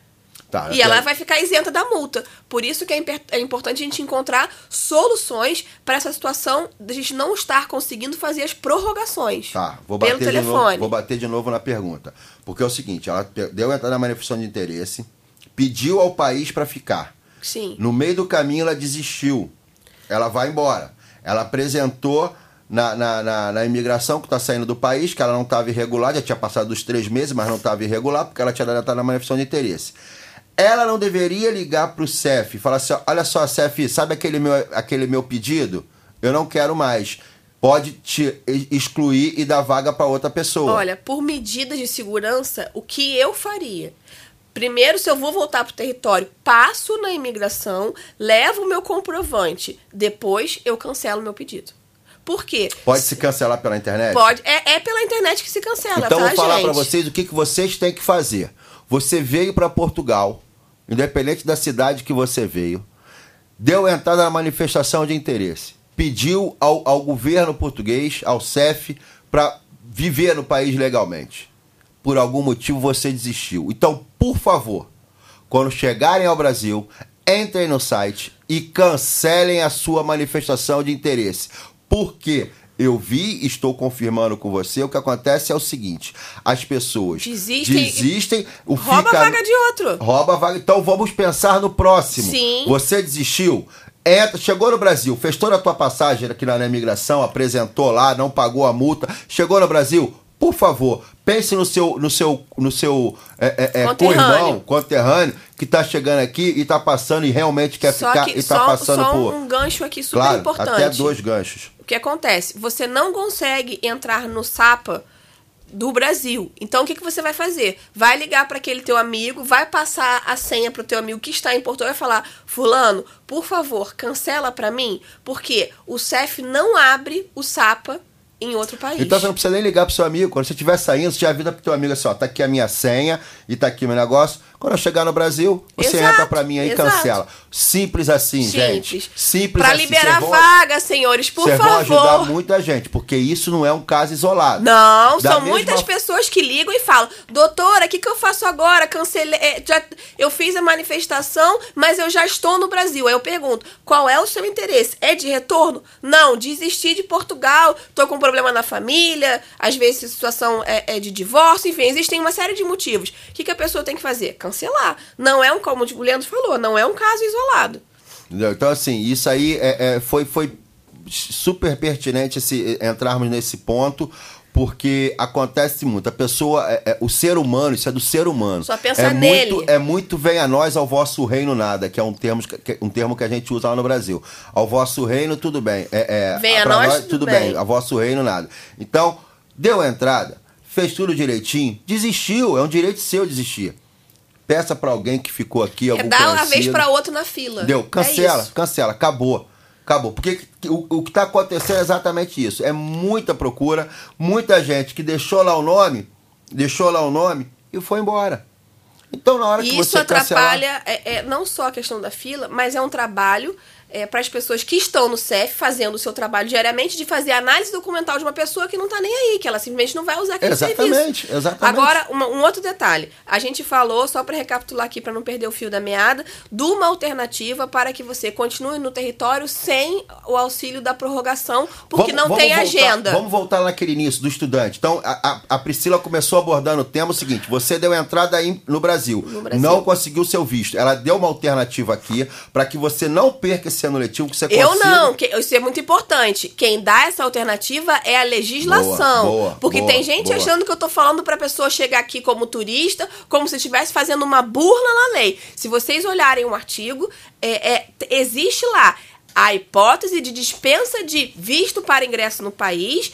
Tá, 0.54 0.70
E 0.72 0.80
ela 0.84 0.93
quero- 0.93 1.06
vai 1.06 1.16
ficar 1.16 1.39
isenta 1.41 1.72
da 1.72 1.84
multa. 1.86 2.24
Por 2.47 2.64
isso 2.64 2.86
que 2.86 2.93
é, 2.93 3.04
é 3.32 3.39
importante 3.39 3.82
a 3.82 3.86
gente 3.86 4.04
encontrar 4.04 4.47
soluções 4.70 5.66
para 5.84 5.95
essa 5.95 6.14
situação 6.14 6.70
de 6.80 6.91
a 6.93 6.95
gente 6.95 7.16
não 7.16 7.34
estar 7.34 7.68
conseguindo 7.68 8.16
fazer 8.16 8.43
as 8.43 8.54
prorrogações. 8.54 9.51
Tá, 9.51 9.80
vou 9.88 9.97
pelo 9.97 10.12
bater, 10.12 10.30
de 10.30 10.36
novo, 10.38 10.47
telefone. 10.47 10.78
vou 10.78 10.89
bater 10.89 11.18
de 11.18 11.28
novo 11.28 11.49
na 11.49 11.60
pergunta. 11.60 12.14
Porque 12.45 12.62
é 12.62 12.66
o 12.68 12.70
seguinte, 12.70 13.10
ela 13.10 13.24
deu 13.51 13.68
entrada 13.74 13.89
na 13.89 13.97
manifestação 13.97 14.38
de 14.38 14.45
interesse, 14.45 15.04
pediu 15.56 15.99
ao 15.99 16.14
país 16.14 16.51
para 16.51 16.68
ficar. 16.68 17.16
Sim. 17.41 17.76
No 17.80 17.91
meio 17.91 18.16
do 18.16 18.26
caminho 18.28 18.62
ela 18.62 18.76
desistiu. 18.76 19.51
Ela 20.08 20.28
vai 20.28 20.49
embora. 20.49 20.93
Ela 21.24 21.41
apresentou 21.41 22.36
na, 22.70 22.95
na, 22.95 23.24
na, 23.24 23.51
na 23.54 23.66
imigração 23.66 24.20
que 24.20 24.28
está 24.28 24.38
saindo 24.38 24.68
do 24.68 24.76
país, 24.76 25.16
que 25.16 25.22
ela 25.24 25.34
não 25.34 25.41
estava 25.41 25.68
irregular, 25.72 26.14
já 26.14 26.22
tinha 26.22 26.36
passado 26.36 26.68
dos 26.68 26.84
três 26.84 27.08
meses, 27.08 27.32
mas 27.32 27.47
não 27.47 27.56
estava 27.56 27.84
irregular, 27.84 28.26
porque 28.26 28.39
ela 28.41 28.54
tinha 28.54 28.66
dado 28.68 28.80
entrada 28.80 28.95
na 28.97 29.04
manifestação 29.04 29.38
de 29.38 29.43
interesse. 29.43 29.93
Ela 30.56 30.86
não 30.86 30.99
deveria 30.99 31.51
ligar 31.51 31.95
para 31.95 32.04
o 32.04 32.08
CEF 32.08 32.58
e 32.58 32.60
falar 32.60 32.78
assim: 32.78 32.93
olha 33.08 33.24
só, 33.24 33.45
CEF, 33.47 33.89
sabe 33.89 34.14
aquele 34.14 34.39
meu, 34.39 34.54
aquele 34.72 35.08
meu 35.08 35.24
pedido? 35.24 35.86
Eu 36.22 36.32
não 36.32 36.45
quero 36.45 36.76
mais. 36.76 37.20
Pode 37.60 37.93
te 37.93 38.41
excluir 38.70 39.36
e 39.38 39.45
dar 39.45 39.62
vaga 39.62 39.93
para 39.93 40.06
outra 40.06 40.30
pessoa. 40.30 40.74
Olha, 40.74 40.97
por 40.97 41.22
medidas 41.22 41.80
de 41.80 41.88
segurança, 41.88 42.70
o 42.74 42.82
que 42.82 43.16
eu 43.18 43.34
faria? 43.34 43.93
Primeiro, 44.54 44.99
se 44.99 45.10
eu 45.10 45.16
vou 45.16 45.32
voltar 45.32 45.64
para 45.64 45.72
o 45.72 45.76
território, 45.76 46.30
passo 46.43 47.01
na 47.01 47.12
imigração, 47.12 47.93
levo 48.20 48.64
o 48.64 48.70
meu 48.70 48.82
comprovante. 48.82 49.80
Depois, 49.91 50.60
eu 50.64 50.78
cancelo 50.78 51.22
meu 51.22 51.34
pedido. 51.34 51.72
Por 52.24 52.45
quê? 52.45 52.70
Pode 52.86 53.01
se 53.01 53.16
cancelar 53.16 53.62
pela 53.62 53.76
internet? 53.76 54.14
Pode. 54.14 54.41
É, 54.45 54.74
é 54.74 54.80
pela 54.80 55.01
internet 55.01 55.43
que 55.43 55.49
se 55.49 55.60
cancela, 55.60 56.06
Então 56.06 56.20
tá, 56.20 56.28
vou 56.28 56.36
falar 56.36 56.62
pra 56.62 56.72
vocês 56.72 57.08
o 57.08 57.12
que, 57.12 57.24
que 57.24 57.34
vocês 57.34 57.78
têm 57.78 57.91
que 57.91 58.04
fazer. 58.04 58.51
Você 58.88 59.22
veio 59.22 59.54
pra 59.54 59.70
Portugal, 59.70 60.43
independente 60.88 61.46
da 61.46 61.56
cidade 61.56 62.04
que 62.04 62.14
você 62.14 62.46
veio, 62.46 62.86
deu 63.58 63.88
entrada 63.88 64.24
na 64.24 64.30
manifestação 64.30 65.06
de 65.06 65.14
interesse, 65.14 65.76
pediu 65.96 66.56
ao, 66.60 66.88
ao 66.88 67.02
governo 67.02 67.54
português, 67.54 68.22
ao 68.26 68.42
CEF, 68.42 68.98
para 69.30 69.60
viver 69.84 70.36
no 70.36 70.44
país 70.44 70.76
legalmente. 70.76 71.50
Por 72.02 72.18
algum 72.18 72.42
motivo 72.42 72.80
você 72.80 73.12
desistiu. 73.12 73.68
Então, 73.70 74.06
por 74.20 74.38
favor, 74.38 74.90
quando 75.50 75.72
chegarem 75.72 76.28
ao 76.28 76.36
Brasil, 76.36 76.88
entrem 77.28 77.68
no 77.68 77.80
site 77.80 78.34
e 78.50 78.60
cancelem 78.60 79.62
a 79.62 79.70
sua 79.70 80.04
manifestação 80.04 80.84
de 80.84 80.92
interesse. 80.92 81.50
Porque 81.88 82.50
eu 82.78 82.98
vi, 82.98 83.46
estou 83.46 83.74
confirmando 83.76 84.36
com 84.36 84.50
você, 84.50 84.82
o 84.84 84.90
que 84.90 84.98
acontece 84.98 85.52
é 85.52 85.56
o 85.56 85.60
seguinte: 85.60 86.14
as 86.44 86.66
pessoas 86.66 87.22
Desistem 87.22 87.84
desistem 87.84 88.46
o 88.66 88.74
Rouba 88.76 89.04
fica- 89.10 89.20
a 89.20 89.24
vaga 89.26 89.44
de 89.44 89.54
outro. 89.54 90.04
Rouba 90.04 90.34
a 90.34 90.38
vaga. 90.38 90.58
Então 90.58 90.82
vamos 90.82 91.12
pensar 91.12 91.60
no 91.62 91.70
próximo. 91.70 92.32
Sim. 92.32 92.66
Você 92.68 93.02
desistiu. 93.02 93.68
Entra, 94.06 94.38
chegou 94.38 94.70
no 94.70 94.78
Brasil, 94.78 95.16
fez 95.16 95.38
toda 95.38 95.56
a 95.56 95.60
tua 95.60 95.74
passagem 95.74 96.30
aqui 96.30 96.46
na 96.46 96.58
imigração, 96.66 97.24
apresentou 97.24 97.90
lá, 97.90 98.14
não 98.14 98.30
pagou 98.30 98.66
a 98.66 98.74
multa. 98.74 99.08
Chegou 99.30 99.62
no 99.62 99.68
Brasil, 99.68 100.14
por 100.38 100.54
favor, 100.54 101.06
pense 101.24 101.56
no 101.56 101.66
seu, 101.66 101.98
no 101.98 102.10
seu, 102.10 102.44
no 102.58 102.70
seu 102.70 103.18
é, 103.40 103.72
é, 103.74 103.82
é, 103.84 103.86
Conterrâneo. 103.86 104.60
conterrâneo, 104.60 105.34
que 105.58 105.66
tá 105.66 105.82
chegando 105.86 106.20
aqui 106.20 106.54
e 106.58 106.66
tá 106.66 106.78
passando 106.78 107.26
e 107.26 107.32
realmente 107.32 107.80
quer 107.80 107.94
Só 107.94 108.10
ficar 108.10 108.26
que 108.26 108.32
e 108.38 108.44
tá 108.44 108.58
só, 108.58 108.66
passando 108.66 109.04
só 109.04 109.12
por. 109.12 109.34
um 109.36 109.48
gancho 109.48 109.86
aqui 109.86 110.04
super 110.04 110.18
claro, 110.20 110.40
importante. 110.40 110.70
até 110.70 110.90
dois 110.90 111.22
ganchos. 111.22 111.72
O 111.84 111.86
que 111.86 111.96
acontece? 111.96 112.58
Você 112.58 112.88
não 112.88 113.12
consegue 113.12 113.78
entrar 113.84 114.26
no 114.26 114.42
SAPA 114.42 115.04
do 115.68 115.92
Brasil. 115.92 116.50
Então 116.62 116.84
o 116.84 116.88
que, 116.88 116.96
que 116.96 117.04
você 117.04 117.22
vai 117.22 117.34
fazer? 117.34 117.78
Vai 117.94 118.16
ligar 118.18 118.48
para 118.48 118.58
aquele 118.58 118.82
teu 118.82 118.96
amigo, 118.96 119.44
vai 119.44 119.66
passar 119.66 120.24
a 120.26 120.38
senha 120.38 120.72
pro 120.72 120.84
teu 120.84 120.98
amigo 120.98 121.20
que 121.20 121.30
está 121.32 121.54
em 121.54 121.60
Portugal 121.60 121.92
e 121.94 121.98
falar: 121.98 122.26
"Fulano, 122.46 123.04
por 123.28 123.44
favor, 123.44 123.96
cancela 123.96 124.50
para 124.50 124.72
mim, 124.72 125.02
porque 125.26 125.72
o 125.86 126.00
CEF 126.00 126.42
não 126.42 126.78
abre 126.78 127.30
o 127.36 127.44
SAPA 127.44 128.00
em 128.40 128.56
outro 128.56 128.78
país". 128.78 129.02
Então 129.02 129.20
você 129.20 129.26
não 129.26 129.34
precisa 129.34 129.54
nem 129.54 129.62
ligar 129.62 129.86
pro 129.86 129.94
seu 129.94 130.06
amigo. 130.06 130.32
Quando 130.32 130.46
você 130.46 130.54
estiver 130.54 130.78
saindo, 130.78 131.12
você 131.12 131.20
já 131.20 131.32
avisa 131.32 131.52
pro 131.52 131.62
teu 131.62 131.74
amigo 131.74 131.92
assim, 131.92 132.08
ó, 132.08 132.14
tá 132.14 132.28
aqui 132.28 132.42
a 132.42 132.48
minha 132.48 132.70
senha 132.70 133.20
e 133.50 133.58
tá 133.58 133.68
aqui 133.68 133.86
meu 133.86 133.96
negócio. 133.98 134.40
Quando 134.64 134.78
chegar 134.78 135.03
no 135.03 135.11
Brasil, 135.11 135.61
você 135.76 135.97
Exato, 135.97 136.14
entra 136.14 136.26
pra 136.26 136.41
mim 136.41 136.57
aí 136.57 136.72
e 136.72 136.74
cancela. 136.76 137.28
Simples 137.51 138.07
assim, 138.07 138.43
gente. 138.49 139.01
Simples. 139.01 139.09
Simples 139.14 139.61
Pra 139.66 139.74
assim. 139.74 139.82
liberar 139.86 140.03
Cês 140.11 140.20
vão- 140.22 140.30
vaga, 140.30 140.80
senhores, 140.80 141.30
por 141.30 141.43
cês 141.43 141.57
vão 141.57 141.68
favor. 141.68 141.82
ajudar 141.82 142.18
muita 142.32 142.61
gente, 142.61 142.88
porque 142.88 143.14
isso 143.18 143.51
não 143.51 143.66
é 143.66 143.74
um 143.74 143.82
caso 143.82 144.14
isolado. 144.14 144.64
Não, 144.64 145.20
Da 145.20 145.32
são 145.34 145.41
mesma 145.41 145.49
muitas 145.55 145.82
pessoas 145.84 146.30
que 146.30 146.41
ligam 146.41 146.74
e 146.74 146.80
falam: 146.80 147.09
Doutora, 147.30 147.88
o 147.88 147.89
que, 147.89 147.99
que 147.99 148.07
eu 148.07 148.16
faço 148.16 148.45
agora? 148.45 148.88
Cancelei. 148.88 149.38
é, 149.38 149.61
já- 149.68 149.84
eu 150.18 150.32
fiz 150.32 150.55
a 150.55 150.61
manifestação, 150.61 151.59
mas 151.76 151.99
eu 151.99 152.09
já 152.09 152.26
estou 152.26 152.57
no 152.57 152.70
Brasil. 152.70 153.05
Aí 153.05 153.14
eu 153.14 153.20
pergunto: 153.20 153.66
qual 153.84 154.07
é 154.09 154.18
o 154.18 154.26
seu 154.26 154.45
interesse? 154.45 154.95
É 155.01 155.14
de 155.14 155.28
retorno? 155.28 155.84
Não, 156.01 156.38
desisti 156.38 156.95
de 156.95 157.03
Portugal, 157.03 157.76
tô 157.93 158.07
com 158.07 158.18
problema 158.18 158.49
na 158.53 158.64
família, 158.64 159.41
às 159.59 159.76
vezes 159.76 160.05
a 160.05 160.07
situação 160.07 160.64
é, 160.66 160.86
é 160.95 160.99
de 161.01 161.11
divórcio, 161.11 161.70
enfim, 161.70 161.84
existem 161.84 162.22
uma 162.22 162.32
série 162.32 162.53
de 162.53 162.64
motivos. 162.64 163.09
O 163.30 163.34
que, 163.34 163.43
que 163.43 163.51
a 163.51 163.55
pessoa 163.55 163.84
tem 163.84 163.95
que 163.97 164.01
fazer? 164.01 164.34
Cancelar. 164.36 164.53
Não 165.18 165.43
é 165.43 165.51
um, 165.51 165.60
como 165.60 165.84
o 165.84 166.01
Leandro 166.01 166.28
falou, 166.28 166.58
não 166.58 166.78
é 166.78 166.86
um 166.86 166.93
caso 166.93 167.24
isolado. 167.24 167.82
Então, 168.32 168.70
assim, 168.70 168.99
isso 169.01 169.30
aí 169.30 169.58
é, 169.58 169.95
é, 169.95 169.99
foi, 169.99 170.26
foi 170.26 170.54
super 171.10 171.76
pertinente 171.78 172.39
esse, 172.39 172.78
entrarmos 172.82 173.30
nesse 173.30 173.58
ponto, 173.58 174.10
Porque 174.54 175.16
acontece 175.18 175.84
muito. 175.84 176.08
A 176.08 176.12
pessoa, 176.12 176.72
é- 176.72 176.84
é- 176.86 176.97
o 177.01 177.10
ser 177.10 177.39
humano, 177.39 177.74
isso 177.74 177.89
é 177.89 177.91
do 177.91 177.99
ser 177.99 178.28
humano. 178.28 178.64
Só 178.64 178.78
pensa 178.78 179.01
é 179.01 179.12
nele. 179.12 179.51
Muito, 179.51 179.72
é 179.72 179.80
muito 179.80 180.16
vem 180.16 180.38
a 180.38 180.47
nós 180.47 180.78
ao 180.78 180.86
vosso 180.86 181.26
reino 181.26 181.56
nada, 181.56 181.89
que 181.89 181.99
é 181.99 182.04
um 182.04 182.14
termo 182.14 182.43
que, 182.43 182.78
um 182.80 182.88
termo 182.88 183.16
que 183.16 183.24
a 183.24 183.28
gente 183.28 183.51
usa 183.51 183.70
lá 183.70 183.76
no 183.76 183.82
Brasil. 183.82 184.22
Ao 184.54 184.68
vosso 184.68 185.06
reino, 185.06 185.36
tudo 185.36 185.60
bem. 185.60 185.88
É, 185.91 186.36
é, 186.36 186.39
Vem 186.39 186.60
a 186.60 186.62
pra 186.62 186.76
nós, 186.76 187.06
tudo 187.06 187.26
bem. 187.26 187.58
Ao 187.58 187.66
vosso 187.66 187.97
reino, 187.97 188.22
nada. 188.22 188.47
Então, 188.80 189.18
deu 189.58 189.82
a 189.82 189.88
entrada, 189.88 190.38
fez 190.70 190.93
tudo 190.93 191.16
direitinho, 191.16 191.80
desistiu. 191.88 192.56
É 192.56 192.62
um 192.62 192.68
direito 192.68 192.99
seu 192.99 193.26
desistir. 193.26 193.74
Peça 194.54 194.76
pra 194.76 194.91
alguém 194.91 195.18
que 195.18 195.32
ficou 195.32 195.64
aqui, 195.64 195.88
É 195.89 195.91
algum 195.93 196.08
dar 196.08 196.32
uma 196.32 196.45
vez 196.45 196.68
pra 196.68 196.88
outro 196.89 197.12
na 197.12 197.26
fila. 197.26 197.64
Deu, 197.64 197.80
É 197.80 197.84
cancela, 197.84 198.43
isso. 198.43 198.54
cancela, 198.54 198.91
acabou. 198.91 199.47
Acabou. 199.84 200.12
Porque 200.12 200.41
o, 200.68 200.97
o 200.97 201.01
que 201.01 201.10
está 201.10 201.24
acontecendo 201.24 201.78
é 201.78 201.82
exatamente 201.82 202.45
isso. 202.45 202.64
É 202.64 202.72
muita 202.72 203.34
procura, 203.34 203.89
muita 204.18 204.64
gente 204.64 204.93
que 204.93 205.01
deixou 205.01 205.41
lá 205.41 205.58
o 205.58 205.64
nome, 205.64 206.08
deixou 206.51 206.91
lá 206.91 207.01
o 207.01 207.10
nome 207.10 207.51
e 207.72 207.82
foi 207.82 207.99
embora. 207.99 208.45
Então, 209.12 209.39
na 209.39 209.47
hora 209.47 209.64
que 209.64 209.70
E 209.70 209.80
isso 209.80 209.91
você 209.91 210.06
cancelar... 210.06 210.54
atrapalha 210.56 210.82
é, 210.86 211.16
é, 211.16 211.22
não 211.24 211.45
só 211.45 211.68
a 211.68 211.72
questão 211.72 211.99
da 211.99 212.12
fila, 212.12 212.47
mas 212.47 212.76
é 212.76 212.82
um 212.82 212.89
trabalho 212.89 213.56
para 214.08 214.20
as 214.20 214.30
pessoas 214.30 214.64
que 214.64 214.76
estão 214.76 215.08
no 215.08 215.18
CEF 215.18 215.54
fazendo 215.56 215.96
o 215.96 216.00
seu 216.00 216.12
trabalho 216.14 216.48
diariamente 216.50 216.98
de 216.98 217.06
fazer 217.06 217.32
análise 217.32 217.72
documental 217.72 218.18
de 218.18 218.24
uma 218.24 218.34
pessoa 218.34 218.68
que 218.68 218.76
não 218.78 218.86
está 218.86 219.00
nem 219.00 219.14
aí, 219.14 219.39
que 219.39 219.48
ela 219.48 219.60
simplesmente 219.60 219.96
não 219.96 220.04
vai 220.04 220.20
usar 220.20 220.36
aquele 220.36 220.54
Exatamente, 220.54 220.94
serviço. 221.22 221.28
exatamente. 221.36 221.66
Agora, 221.80 222.08
uma- 222.10 222.28
um 222.28 222.41
outro 222.41 222.62
detalhe. 222.62 223.12
A 223.26 223.39
gente 223.39 223.64
falou, 223.64 224.08
só 224.08 224.24
para 224.24 224.36
recapitular 224.38 224.86
aqui, 224.86 225.00
para 225.00 225.14
não 225.14 225.22
perder 225.22 225.48
o 225.48 225.52
fio 225.52 225.70
da 225.70 225.80
meada, 225.80 226.26
de 226.52 226.64
uma 226.64 226.88
alternativa 226.88 227.68
para 227.68 227.94
que 227.94 228.04
você 228.04 228.32
continue 228.32 228.80
no 228.80 228.91
território 228.91 229.48
sem 229.48 230.06
o 230.28 230.36
auxílio 230.36 230.82
da 230.82 230.94
prorrogação, 230.94 231.68
porque 231.89 232.12
Vamos- 232.12 232.16
não 232.16 232.30
vamos 232.30 232.38
tem 232.38 232.50
voltar- 232.56 232.62
agenda. 232.64 233.12
Vamos 233.12 233.32
voltar 233.32 233.62
naquele 233.62 233.91
início 233.94 234.22
do 234.22 234.28
estudante. 234.28 234.78
Então, 234.80 235.02
a, 235.04 235.41
a- 235.50 235.60
Priscila 235.60 235.98
começou 236.00 236.39
abordando 236.39 236.82
o 236.82 236.86
tema 236.86 237.12
o 237.12 237.14
seguinte: 237.14 237.50
você 237.50 237.80
deu 237.80 237.94
entrada 237.94 238.36
aí 238.38 238.62
no 238.68 238.80
Brasil, 238.80 239.22
Brasil. 239.22 239.60
não 239.62 239.82
conseguiu 239.84 240.26
seu 240.26 240.44
visto. 240.44 240.78
Ela 240.78 240.94
deu 240.96 241.16
uma 241.16 241.28
alternativa 241.28 241.94
aqui 241.94 242.28
para 242.52 242.66
que 242.66 242.78
você 242.78 243.08
não 243.08 243.32
perca 243.32 243.68
esse 243.70 243.83
ano 243.88 243.98
letivo, 243.98 244.30
que 244.30 244.36
você 244.36 244.46
Eu 244.46 244.70
consiga. 244.70 244.86
não, 244.86 245.14
que- 245.14 245.26
isso 245.38 245.56
é 245.56 245.60
muito 245.60 245.80
importante. 245.80 246.48
Quem 246.50 246.82
dá 246.82 247.06
essa 247.08 247.24
alternativa 247.24 247.94
é 248.04 248.18
a 248.20 248.24
legislação. 248.24 249.26
Boa, 249.26 249.42
boa, 249.50 249.58
porque 249.60 249.80
boa, 249.80 249.92
tem 249.92 250.04
gente 250.04 250.32
achando 250.34 250.66
que 250.66 250.72
eu 250.72 250.76
tô 250.76 250.90
falando 250.90 251.24
pra 251.24 251.38
pessoa 251.38 251.70
chegar 251.70 252.00
aqui 252.00 252.22
como 252.22 252.46
turista, 252.48 253.10
como 253.30 253.48
se 253.48 253.56
estivesse 253.58 253.92
fazendo 253.94 254.24
uma 254.24 254.42
burla 254.42 254.94
na 254.94 255.20
lei. 255.20 255.40
Se 255.56 255.68
vocês 255.68 256.06
olharem 256.06 256.46
o 256.46 256.54
artigo, 256.56 257.10
é, 257.42 257.74
é, 257.74 257.88
existe 258.10 258.66
lá 258.68 258.96
a 259.36 259.54
hipótese 259.54 260.22
de 260.22 260.32
dispensa 260.32 261.04
de 261.04 261.34
visto 261.36 261.82
para 261.82 262.06
ingresso 262.06 262.44
no 262.44 262.52
país 262.52 263.12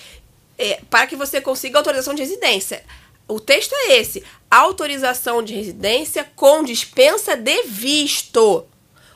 é, 0.58 0.80
para 0.90 1.08
que 1.08 1.16
você 1.16 1.40
consiga 1.40 1.78
autorização 1.78 2.14
de 2.14 2.22
residência. 2.22 2.84
O 3.28 3.40
texto 3.40 3.74
é 3.74 3.98
esse: 4.00 4.24
autorização 4.52 5.42
de 5.42 5.54
residência 5.54 6.30
com 6.36 6.64
dispensa 6.64 7.36
de 7.38 7.64
visto. 7.64 8.66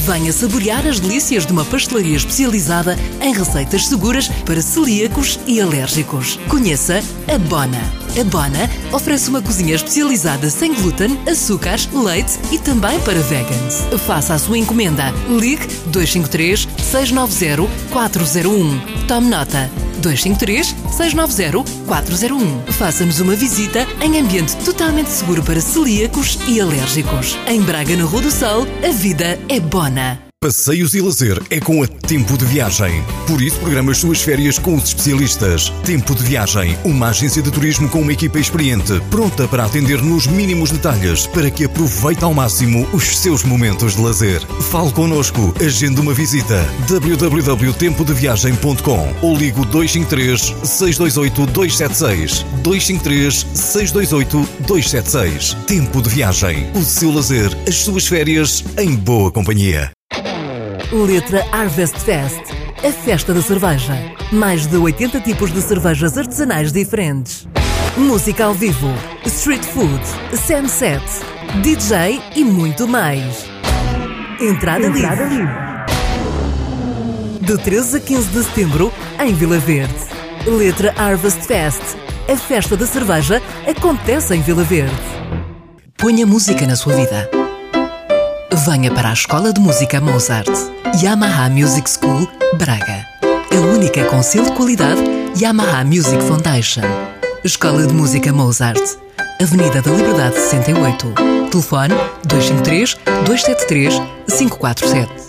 Venha 0.06 0.34
saborear 0.34 0.86
as 0.86 1.00
delícias 1.00 1.46
de 1.46 1.52
uma 1.52 1.64
pastelaria 1.64 2.14
especializada 2.14 2.94
em 3.22 3.32
receitas 3.32 3.86
seguras 3.86 4.28
para 4.44 4.60
celíacos 4.60 5.40
e 5.46 5.62
alérgicos. 5.62 6.38
Conheça 6.46 7.02
a 7.26 7.38
Bona. 7.38 7.80
A 8.20 8.24
Bona 8.24 8.70
oferece 8.92 9.30
uma 9.30 9.40
cozinha 9.40 9.74
especializada 9.74 10.50
sem 10.50 10.74
glúten, 10.74 11.18
açúcares, 11.26 11.88
leite 11.90 12.38
e 12.52 12.58
também 12.58 13.00
para 13.00 13.18
vegans. 13.20 13.86
Faça 14.06 14.34
a 14.34 14.38
sua 14.38 14.58
encomenda. 14.58 15.10
Ligue 15.26 15.66
253 15.86 16.68
690 16.82 17.66
401. 17.90 19.06
Tome 19.06 19.28
nota. 19.30 19.83
253 20.04 20.74
690 20.90 21.64
401. 21.86 22.72
Faça-nos 22.72 23.20
uma 23.20 23.34
visita 23.34 23.86
em 24.00 24.20
ambiente 24.20 24.56
totalmente 24.64 25.10
seguro 25.10 25.42
para 25.42 25.60
celíacos 25.60 26.38
e 26.46 26.60
alérgicos. 26.60 27.38
Em 27.46 27.60
Braga, 27.62 27.96
na 27.96 28.04
Rua 28.04 28.22
do 28.22 28.30
Sol, 28.30 28.66
a 28.86 28.92
vida 28.92 29.38
é 29.48 29.58
bona. 29.58 30.23
Passeios 30.44 30.92
e 30.92 31.00
lazer 31.00 31.40
é 31.48 31.58
com 31.58 31.82
a 31.82 31.86
Tempo 31.86 32.36
de 32.36 32.44
Viagem. 32.44 33.02
Por 33.26 33.40
isso, 33.40 33.58
programa 33.60 33.92
as 33.92 33.96
suas 33.96 34.20
férias 34.20 34.58
com 34.58 34.74
os 34.74 34.84
especialistas. 34.84 35.72
Tempo 35.86 36.14
de 36.14 36.22
Viagem, 36.22 36.76
uma 36.84 37.08
agência 37.08 37.40
de 37.40 37.50
turismo 37.50 37.88
com 37.88 38.02
uma 38.02 38.12
equipa 38.12 38.38
experiente, 38.38 38.92
pronta 39.10 39.48
para 39.48 39.64
atender 39.64 40.02
nos 40.02 40.26
mínimos 40.26 40.70
detalhes 40.70 41.26
para 41.26 41.50
que 41.50 41.64
aproveite 41.64 42.24
ao 42.24 42.34
máximo 42.34 42.86
os 42.92 43.20
seus 43.20 43.42
momentos 43.42 43.96
de 43.96 44.02
lazer. 44.02 44.42
Fale 44.70 44.92
connosco, 44.92 45.54
agende 45.64 45.98
uma 45.98 46.12
visita. 46.12 46.62
www.tempodeviagem.com 46.90 49.14
ou 49.22 49.34
ligo 49.34 49.64
253 49.64 50.54
628 50.62 51.46
276 51.52 52.44
253 52.62 53.46
628 53.54 54.46
276. 54.66 55.54
Tempo 55.66 56.02
de 56.02 56.10
Viagem. 56.10 56.70
O 56.74 56.82
seu 56.82 57.10
lazer, 57.10 57.50
as 57.66 57.76
suas 57.76 58.06
férias 58.06 58.62
em 58.76 58.94
boa 58.94 59.32
companhia. 59.32 59.93
Letra 60.92 61.44
Harvest 61.50 61.98
Fest, 62.00 62.40
a 62.84 62.92
festa 62.92 63.32
da 63.32 63.42
cerveja. 63.42 63.94
Mais 64.32 64.66
de 64.66 64.76
80 64.76 65.20
tipos 65.20 65.52
de 65.52 65.60
cervejas 65.62 66.16
artesanais 66.18 66.72
diferentes. 66.72 67.48
Música 67.96 68.44
ao 68.44 68.54
vivo, 68.54 68.92
street 69.24 69.62
food, 69.64 70.00
sunset, 70.36 71.02
DJ 71.62 72.20
e 72.36 72.44
muito 72.44 72.86
mais. 72.86 73.46
Entrada, 74.40 74.86
Entrada 74.86 75.24
livre. 75.24 75.48
De 77.40 77.58
13 77.58 77.96
a 77.96 78.00
15 78.00 78.28
de 78.28 78.44
setembro, 78.44 78.92
em 79.20 79.34
Vila 79.34 79.58
Verde. 79.58 79.94
Letra 80.46 80.94
Harvest 80.96 81.42
Fest, 81.42 81.82
a 82.32 82.36
festa 82.36 82.76
da 82.76 82.86
cerveja 82.86 83.40
acontece 83.66 84.34
em 84.34 84.42
Vila 84.42 84.64
Verde. 84.64 84.94
Ponha 85.96 86.26
música 86.26 86.66
na 86.66 86.76
sua 86.76 86.94
vida. 86.94 87.43
Venha 88.56 88.88
para 88.92 89.10
a 89.10 89.12
Escola 89.12 89.52
de 89.52 89.60
Música 89.60 90.00
Mozart, 90.00 90.48
Yamaha 91.02 91.50
Music 91.50 91.90
School, 91.90 92.28
Braga. 92.56 93.04
A 93.50 93.60
única 93.74 94.04
com 94.04 94.22
selo 94.22 94.44
de 94.44 94.52
qualidade 94.52 95.00
Yamaha 95.36 95.84
Music 95.84 96.22
Foundation. 96.22 96.82
Escola 97.42 97.84
de 97.84 97.92
Música 97.92 98.32
Mozart, 98.32 98.80
Avenida 99.42 99.82
da 99.82 99.90
Liberdade 99.90 100.36
68. 100.36 101.14
Telefone 101.50 101.94
253 102.24 102.96
273 103.26 103.94
547. 104.28 105.24